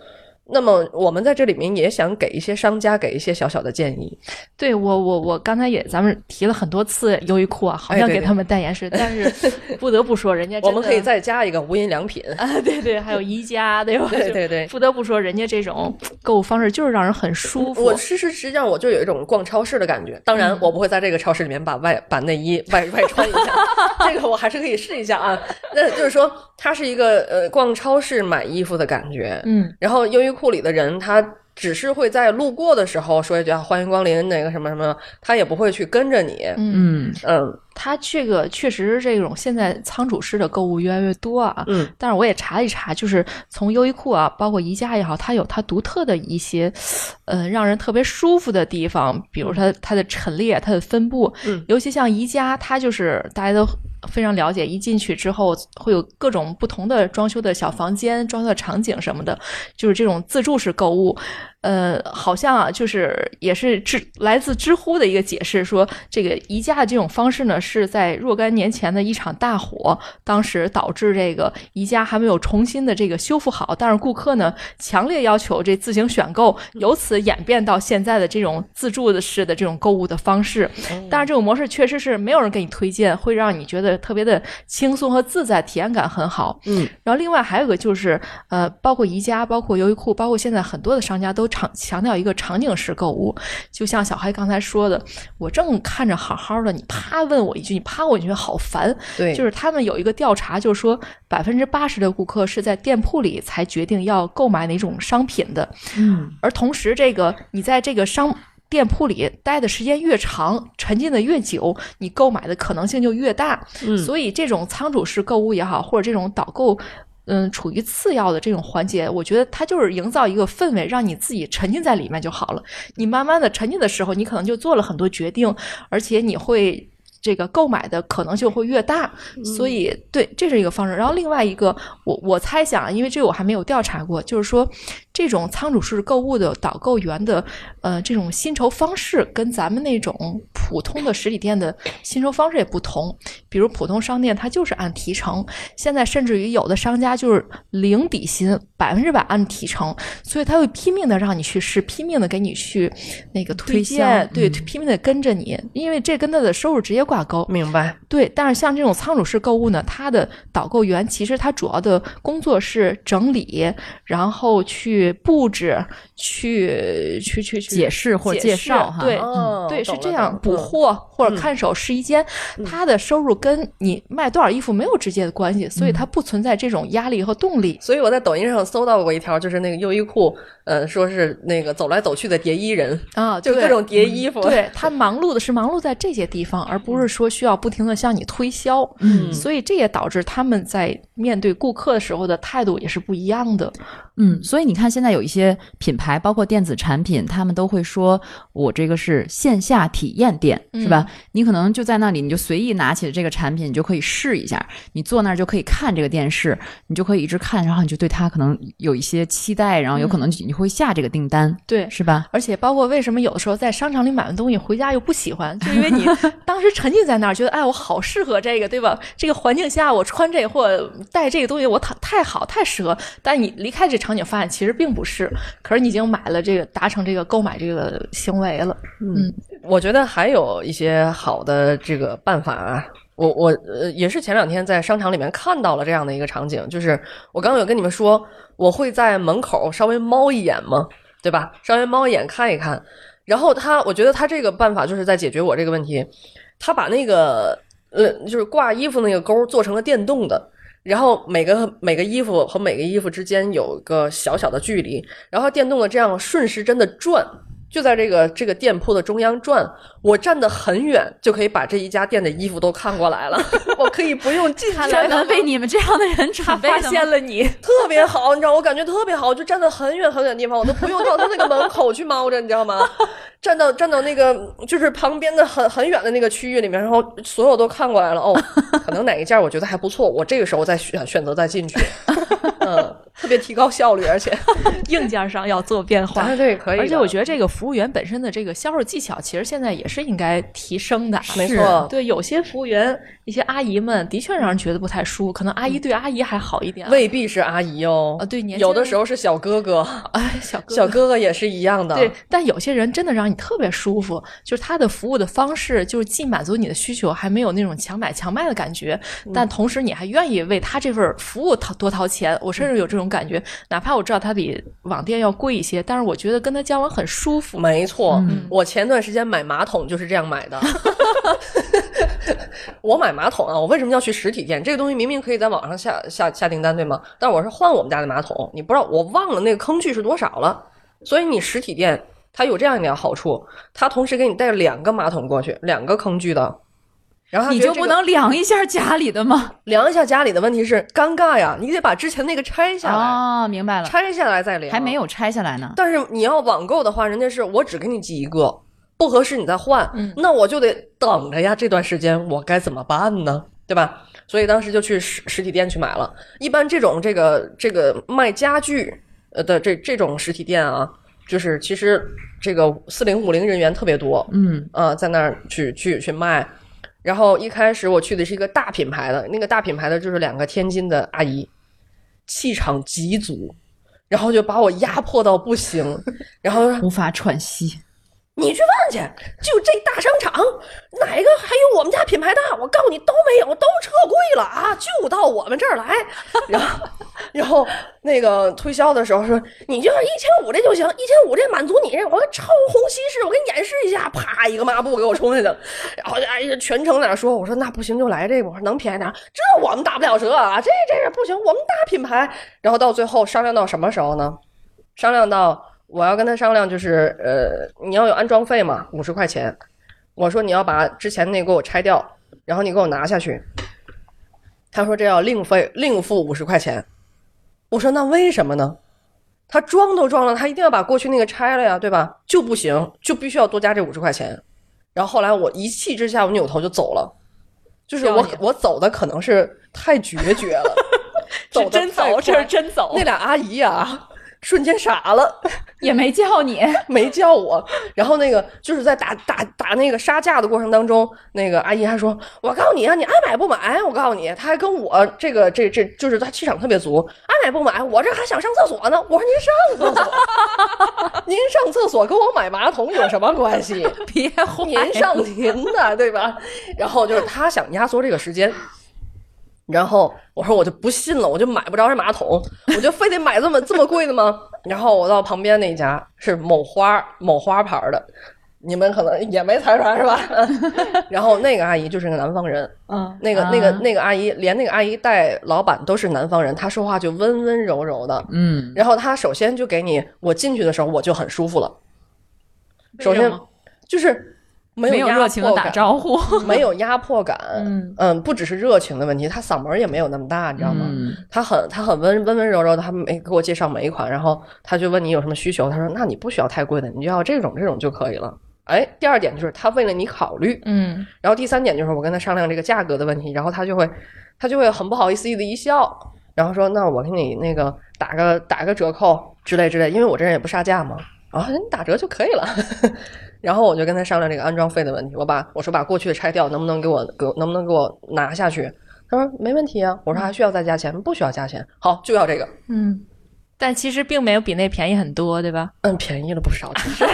[0.50, 4.18] 那么我们在这里面也想给一些商家给一些小小的建议。
[4.56, 12.22] 对我我我刚才也咱们提了很多次优衣库啊，好像给他们代言是，但是不得不说人家我们可以再加一个无印良品。
[12.36, 14.08] 啊，对对，还有宜家，对吧？
[14.10, 17.84] 对对对不得不说人家这种购物方式就是让人很舒服。
[17.84, 23.54] 我其实实际上我就有一种逛超市的感觉，当然我不会在这个超市里面把外把内衣外外穿一下，
[24.08, 25.40] 这个我还是可以试一下啊。
[25.74, 31.26] 那就是说，它是一个呃逛超市买衣服的感觉，嗯，然后优衣库里的人他。
[31.60, 36.44] 只是会在路过的时候说一句啊“欢迎光临”那个什么什么，他也不会去跟着你。
[36.56, 41.64] 嗯，嗯，嗯它这个确实是这种现在仓储式的购物越来越多啊。
[41.66, 46.72] 嗯但是我也查了一查，就是从优衣库啊，包括宜家也好，它有它独特的一些，
[47.24, 53.66] 呃，让人特别舒服的地方，比如它它的陈列、它的分布，嗯尤其像宜家，它就是大家都
[54.08, 59.38] 非常了解，一进去之后会有各种不同的装修的小房间、装修的场景什么的，
[59.76, 61.16] 就是这种自助式购物。
[61.68, 80.70] 呃，好像啊，就是也是知来自知乎的一个解释，说这个宜家的这种方式呢，是在若干年前的一场大火，当时导致这个宜家还没有重新的这个修复好，但是顾客呢强烈要求这自行选购，由此演变到现在的这种自助的式的这种购物的方式。
[81.10, 86.58] 但是这种模式确实是没有人给你推荐，会让你觉得特别的轻松和自在，体验感很好。
[86.64, 93.34] 嗯，然后另外还有一个就是，呃，包括宜家、包括优衣库、包括现在很多的商家都强强调一个场景式购物，
[93.72, 95.02] 就像小黑刚才说的，
[95.38, 98.96] 我正看着好好的，你啪问我一句，你啪我一句，好烦。
[99.16, 108.36] 对，就是他们有一个调查，就是说百分之八十的顾客是在店铺里才决定要购买哪种商品的，嗯，而同时这个你在这个商。
[108.70, 113.66] 店铺里待的时间越长，沉浸的越久，你购买的可能性就越大。
[113.86, 116.78] 嗯所以这种仓储式购物也好，或者这种导购。
[117.28, 122.62] 嗯，处于次要的这种环节，我觉得它就是营造一个氛围，让你自己沉浸在里面就好了。
[122.96, 125.54] 你慢慢的沉浸的时候，你可能就做了很多决定，
[125.90, 126.88] 而且你会
[127.28, 129.12] 这个购买的可能性会越大。
[129.54, 130.96] 所以，对，这是一个方式。
[130.96, 131.76] 然后另外一个，
[132.06, 134.66] 我我猜想啊，因为这个我还没有调查过，就是说
[135.12, 137.44] 这种仓储式购物的导购员的
[137.82, 140.14] 呃这种薪酬方式跟咱们那种
[140.54, 143.14] 普通的实体店的薪酬方式也不同。
[143.50, 145.44] 比如普通商店它就是按提成，
[145.76, 152.90] 现在甚至于有的商家就是零底薪，百分之百按提成，所以他会拼命的让你去试，拼命的给你去
[153.34, 157.46] 那个推推荐，销对，嗯拼命的跟着你，因为这跟他的收入直接挂钩。
[157.48, 157.96] 明白。
[158.08, 163.72] 对，但是像这种仓储式购物呢，它的导购员其实他主要的工作是整理，
[164.04, 165.84] 然后去布置，
[166.18, 169.16] 去去去去解释或者介绍哈对。
[169.16, 172.24] 哦对，是这样补货或者看守试衣间，
[172.64, 177.78] 他的收入跟你卖多少衣服没有直接的关系，所以他不存在这种压力和动力。
[177.82, 184.40] 所以我在抖音上搜到过一条，就是那个优衣库，呃，说是那个走来走去的叠衣人，啊， 就各种叠衣服。
[184.40, 188.88] 对他忙碌的是忙碌在这些地方，而不是说需要不停的向你推销。
[189.00, 193.70] 嗯所以这也导致他们在面对顾客的时候的态度也是不一样的。
[194.16, 198.20] 嗯，所以你看，现在有一些品牌，包括电子产品，他们都会说，
[198.52, 201.04] 我这个是线下体验店，是吧？
[201.32, 204.64] 你可能就在那里，你就随意拿起了这个产品，你就可以试一下。
[204.92, 206.56] 你坐那儿就可以看这个电视，
[206.86, 212.26] 你就可以一直看，然后你就对它可能有一些期待，然后有可能你会下这个订单，对，是吧？
[212.30, 216.04] 而且包括为什么有的时候在商场里买完东西回家又不喜欢，就因为你
[216.46, 218.98] 当时沉浸在那儿，觉得哎我好适合这个，对吧？
[219.16, 225.30] 这个环境下我穿这个或者带这个东西我太太好太适合，但你离开这场景发现其实并不是，
[225.62, 228.76] 可是你已经买了这个达成这个购买这个行为了。
[229.00, 229.32] 嗯
[229.62, 232.86] 我觉得还有一些好的这个办法啊。
[233.16, 236.98] 我我呃也是前两天在商场里面看到了这样的一个场景，就是
[237.32, 238.24] 我刚刚有跟你们说，
[238.54, 240.86] 我会在门口稍微猫一眼嘛，
[241.20, 241.52] 对吧？
[241.64, 242.80] 稍微猫一眼看一看，
[243.24, 246.06] 然后他，我觉得他这个办法就是在解决我这个问题，
[246.60, 247.58] 他把那个
[247.90, 250.50] 呃就是挂衣服那个钩做成了电动的。
[250.82, 257.26] 然后每个每个衣服和每个衣服之间有个小小的距离，然后电动的这样顺时针的转，
[257.70, 259.68] 就在这个这个店铺的中央转，
[260.02, 263.38] 我站得很远就可以把这一家店的衣服都看过来了，
[263.78, 264.90] 我可以不用进去。
[264.90, 272.88] 专门为你们这样的人准备的吗现了你，特别好，你知道，我感觉特别好，就站得很远很远的地方，我都不用到他那个门口去猫着，你知道吗？
[273.40, 274.34] 站到站到那个
[274.66, 278.20] 就是旁边的很很远的那个区域里面，然后所有都看过来了。
[278.20, 278.34] 哦，
[278.84, 281.78] 可能哪一件我觉得还不错，我这个时候再选选择再进去，
[282.76, 284.36] 嗯，特别提高效率， 而且
[284.88, 286.36] 硬件上要做变化啊，。
[286.36, 286.78] 对，可以。
[286.78, 291.20] 而且我觉得这个服务员本身的这个销售技巧，其实现在也是应该提升的。
[291.36, 296.90] 没错，对，有些服务员、一些阿姨们的确让人觉得不太舒服，可能阿姨对阿姨还好一点啊。
[296.90, 301.94] 未必是阿姨哦，啊对有的时候是小哥哥，哎，小哥小哥哥也是一样的。
[301.94, 312.38] 对，但有些人真的让你特别舒服，就是他的服务的方式，就是既满足你的需求，还没有那种强买强卖的感觉，嗯但同时你还愿意为他这份服务掏多掏钱。
[312.40, 317.58] 我甚至有这种感觉，哪怕我知道它比网店要贵一些，但是我觉得跟他交往很舒服。
[317.58, 320.60] 没错，嗯我前段时间买马桶就是这样买的。
[322.82, 324.62] 我买马桶啊，我为什么要去实体店？
[324.62, 327.00] 这个东西明明可以在网上下下下订单，对吗？
[327.18, 330.64] 但我是换我们家的马桶，你不知道，我忘了那个坑距是多少了。
[331.04, 332.02] 所以你实体店
[332.32, 336.58] 它有这样一点好处，它同时给你带两个马桶过去，两个坑距的。
[337.30, 339.52] 然后你就不能量一下家里的吗？
[339.64, 345.72] 量一下家里的问题是尴尬呀，你得把之前那个拆下来，哦，明白了，拆下来再量，还没有拆下来呢。
[345.76, 348.58] 但是你要网购的话，人家是我只给你寄一个，
[348.96, 351.54] 不合适你再换，嗯那我就得等着呀。
[351.54, 353.44] 这段时间我该怎么办呢？
[353.66, 354.02] 对吧？
[354.26, 356.10] 所以当时就去实实体店去买了。
[356.38, 358.90] 一般这种这个这个卖家具
[359.32, 360.90] 呃的这这种实体店啊，
[361.26, 362.02] 就是其实
[362.40, 366.48] 这个四零五零人员特别多，嗯，啊，在那儿去去去卖。
[367.08, 371.48] 然后一开始我去的是一个大品牌的，那个大品牌的就是两个天津的阿姨，
[372.26, 373.54] 气场极足，
[374.08, 375.98] 然后就把我压迫到不行，
[376.42, 377.80] 然后无法喘息。
[378.38, 378.98] 你去问去，
[379.42, 380.32] 就这大商场
[380.92, 382.54] 哪个还有我们家品牌大？
[382.56, 385.96] 我告诉你都没有，都撤柜了啊，就到我们这儿来。
[386.46, 386.88] 然后，
[387.32, 387.66] 然后
[388.00, 392.00] 那个推销的时候说，你就是一千五这就行，一千五这满足你。
[392.04, 395.56] 我超虹吸式，我给你演示一下，啪一个抹布给我冲下去了。
[395.96, 402.30] 然后哎呀，全程在那说，我说那不行就来这个，我说能便宜点，这我们打不了折啊，这这是不行，我们大品牌。
[402.60, 404.32] 然后到最后商量到什么时候呢？
[404.94, 409.56] 商量到我要跟他商量，就是呃，你要有安装费嘛，五十块钱。
[410.14, 412.04] 我说你要把之前那给我拆掉，
[412.44, 413.42] 然后你给我拿下去。
[414.70, 416.84] 他说这要另费另付五十块钱。
[417.70, 418.76] 我说那为什么呢？
[419.48, 422.14] 他装都装了，他一定要把过去那个拆了呀，对吧？
[422.26, 424.38] 就不行，就必须要多加这五十块钱。
[424.92, 427.14] 然后后来我一气之下，我扭头就走了。
[427.86, 430.74] 就是我我走的可能是太决绝了，
[431.50, 433.02] 走真走，这是真走那。
[433.04, 434.06] 俩阿姨啊，
[434.42, 435.40] 瞬间傻了，
[435.80, 437.64] 也没叫你， 没叫我。
[437.94, 443.82] 然后那个就是在打打打那个杀价的过程当中，那个阿姨还说：“我告诉你啊，你爱买不买？
[443.82, 447.82] 我告诉你。”她还跟我这个这这就是她气场特别足，爱买不买？
[447.82, 449.00] 我这还想上厕所呢。
[449.08, 453.86] 我说您上厕所， 您上厕所跟我买马桶有什么关系？
[454.06, 456.36] 别坏您上您的，对吧？
[456.76, 458.52] 然后就是他想压缩这个时间，
[459.68, 462.42] 然后我说我就不信了，我就买不着这马桶，
[462.74, 464.40] 我就非得买这么这么贵的吗？
[464.64, 468.06] 然后我到旁边那家是某花某花牌的，
[468.60, 470.18] 你们可能也没猜出来是吧？
[471.10, 478.24] 然后那个阿姨就是个南方人，嗯，那个那个啊那个阿姨，连那个阿姨带老板都是南方人，她说话就温温柔柔的。
[478.30, 481.72] 嗯，然后她首先就给你，我进去的时候我就很舒服了。
[482.98, 483.30] 首先
[483.86, 484.37] 就是
[484.78, 486.16] 没有压热情的打招呼，
[486.46, 487.36] 没有压迫感，
[487.98, 490.86] 嗯不只是热情的问题，他嗓门也没有那么大，你知道吗？
[490.88, 498.32] 嗯他很他很温温温柔柔的，他没给我介绍每一款，然后他就问你有什么需求，他说那你不需要太贵的，你就要这种这种就可以了。
[498.64, 503.88] 哎，第二点就是他为了你考虑，嗯然后第三点就是我跟他商量这个价格的问题，然后他就会
[504.38, 505.98] 他就会很不好意思的一笑，
[506.34, 510.96] 然后说那我给你那个打个打个折扣之类之类，因为我这人也不杀价嘛，
[511.30, 512.46] 啊，你打折就可以了。
[513.40, 518.70] 然后我就跟他商量这个安装费的问题，我把我说把过去的拆掉，能不能给我给我能不能给我拿下去？
[519.10, 519.98] 他说没问题啊。
[520.04, 520.92] 我说还需要再加钱？
[521.02, 521.66] 不需要加钱。
[521.78, 522.48] 好，就要这个。
[522.68, 523.00] 嗯，
[523.56, 525.70] 但其实并没有比那便宜很多，对吧？
[525.82, 527.04] 嗯，便宜了不少，其实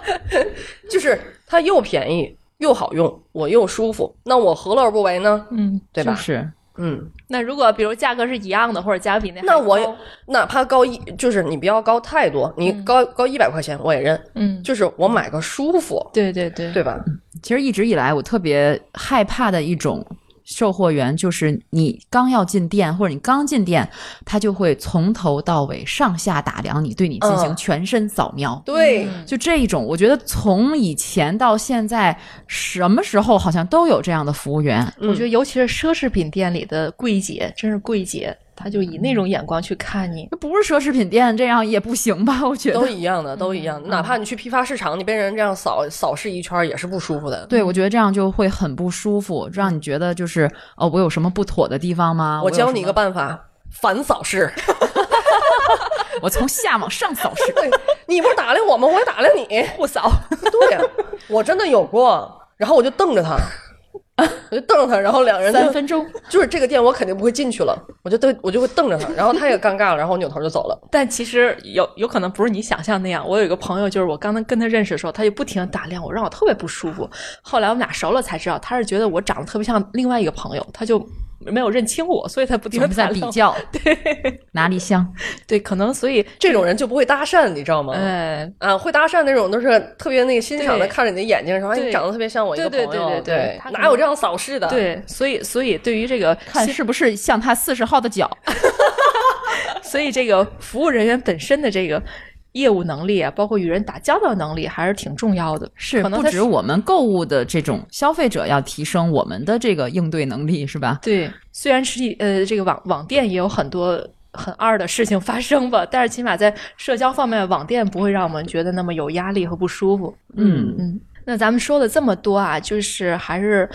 [0.90, 5.46] 就是它又便宜又好用，我又舒服，那我何乐而不为呢？
[5.50, 6.12] 嗯，对吧？
[6.12, 9.86] 就是嗯，那如果比如价格是一样的，或者价格比那还那我也
[10.26, 16.72] 哪怕高一，就是你不要高太多，你高、高一百块钱我也认，嗯，就是我买个舒服，对对对。
[16.72, 16.98] 对吧？
[17.42, 20.04] 其实一直以来我特别害怕的一种
[20.46, 23.86] 售货员，就是你刚要进店或者你刚进店，
[24.24, 28.62] 他就会从头到尾上下打量你，对你进行嗯全身扫描。
[28.64, 32.16] 对，嗯就这一种，我觉得从以前到现在，
[32.46, 34.82] 什么时候好像都有这样的服务员。
[35.00, 40.26] 嗯我觉得尤其是奢侈品店里的柜姐，真是柜姐，她就以那种眼光去看你。
[40.40, 42.40] 不是奢侈品店这样也不行吧？
[42.48, 43.90] 我觉得都，一样的，都一样嗯。
[43.90, 47.44] 哪怕你去批发市场，你被人这样扫扫视一圈儿也是不舒服的。
[47.46, 52.40] 对我觉得这样就会很不舒服，让你觉得就是哦，我有什么不妥的地方吗？
[52.42, 53.38] 我教你一，个办法，
[53.70, 54.50] 反扫视。
[56.22, 57.52] 我从下往上扫视。
[57.52, 57.70] 对
[58.06, 58.88] 你不是打量我吗？
[58.88, 60.10] 我也打量你，不扫。
[60.30, 60.80] 对呀、
[61.28, 63.36] 我真的有过，然后我就瞪着他，
[64.50, 70.80] 我 就瞪着他，然后两人就三分钟， 就是这个店我肯定不会进去了，我就瞪我就会瞪着他，然后他也尴尬了，然后我扭头就走了。
[70.90, 73.26] 但其实有有可能不是你想象那样。
[73.28, 77.08] 我有一个朋友，就是我刚刚跟他认识的时候，他就不停的打量我，让我特别不舒服。
[77.42, 80.98] 后来我们俩熟了才知道，他是觉得我长得特别像另外一个朋友，他就
[81.38, 83.20] 没有认清我，所以才不停的在比。
[83.30, 85.06] 较， 对哪里像？
[85.46, 87.92] 对，可能所以这种人就不会搭讪，你知道吗？
[87.94, 98.30] 哎，啊，会搭讪那种都是特别那个欣赏的，看着你的眼睛说：“哎，对你长得特别像我一个朋友。”对对对对哪有这样扫视的？，对，所以所以对于这个看是不是像他四十号的脚？
[99.82, 102.02] 所以这个服务人员本身的这个
[102.56, 105.70] 业务能力啊，包括与人打交道能力，还是挺重要的。
[105.74, 110.98] 是不可能不止我们购物的这种消费者要提升我们的这个应对能力，是吧？
[111.02, 114.02] 对，虽然实体呃这个网网店也有很多
[114.32, 120.16] 很二的事情发生吧， 但是起码在社交方面，网店不会让我们觉得那么有压力和不舒服。
[120.36, 123.68] 嗯嗯，那咱们说了这么多啊，就是还是。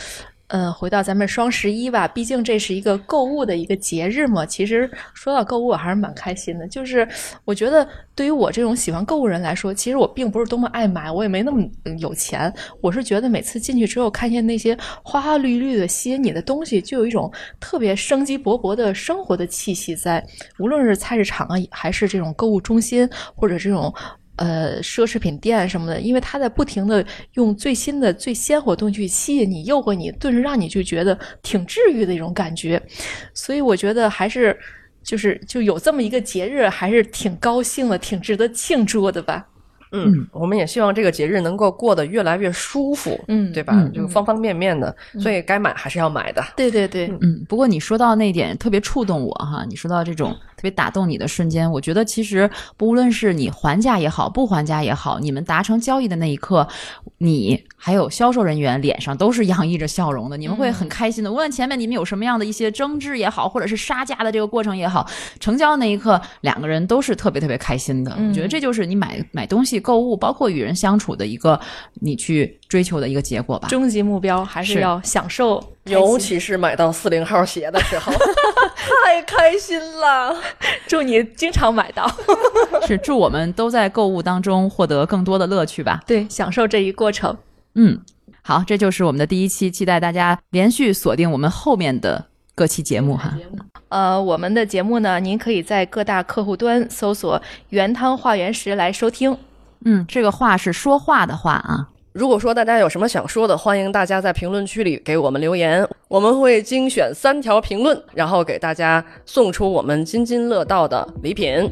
[0.53, 4.45] 嗯，回到咱们双十一吧，毕竟这是一个购物的一个节日嘛。
[4.45, 6.67] 其实说到购物，我还是蛮开心的。
[6.67, 7.07] 就是
[7.45, 11.65] 我觉得对于我这种喜欢购物人来说，其实我并不是多么爱买，我也没那么
[11.99, 12.53] 有钱。
[12.81, 20.21] 我是觉得每次进去之后，看见那些花花绿绿的吸引你的东西，就有一种特别生机勃勃的生活的气息在。
[20.59, 23.93] 无论是菜市场啊，还是这种购物中心，或者这种。
[24.37, 32.81] 呃，奢侈品店什么的，因为他在不停的用最新的、最鲜活的东西去吸引你、诱惑你，顿时让你就觉得挺治愈的一种感觉。
[33.33, 34.57] 所以我觉得还是
[35.03, 39.47] 就是就有这么一个节日，还是挺高兴的，挺值得庆祝的吧。
[39.91, 43.73] 嗯，我们也希望这个节日能够过得越来越舒服，嗯对吧？
[43.75, 46.43] 嗯就方方面面的，所以该买还是要买的。
[46.55, 56.67] 对对对，嗯，不过你说到那一点特别触动我哈，你说到这种特别打动你的瞬间，我觉得其实不论是你还价也好，不还价也好，你们达成交易的那一刻，
[57.23, 61.31] 你还有销售人员脸上都是洋溢着笑容的，你们会很开心的。
[61.31, 65.07] 无论前面你们有什么样的一些争执也好，或者是杀价的这个过程也好，
[65.39, 68.11] 成交的那一刻，两个人都是特别特别开心的。
[68.11, 71.59] 我觉得这就是你买买东西、购物，包括与人相处的一个
[71.99, 73.67] 你去追求的一个结果吧。
[73.67, 78.13] 终极目标还是是要享受，尤其是买到四零号鞋的时候，
[79.03, 80.33] 太开心了。
[80.87, 82.09] 祝你经常买到，
[82.87, 85.99] 是祝我们都在购物当中获得更多的乐趣吧。
[86.07, 87.37] 对，享受这一过程。
[87.75, 87.99] 嗯，
[88.41, 93.33] 好，这就是我们的第一期，期待大家连续锁定我们后面的各期节目哈。
[93.89, 99.37] 呃，我们的节目呢，您可以在各大客户端搜索“原汤化原食”来收听。
[99.83, 101.89] 嗯，这个话是说话的话啊。
[102.13, 111.71] 如果说大家有什么想说的，欢迎大家在评论区里给我们留言，我们会精选三条评论，然后给大家送出我们津津乐道的礼品。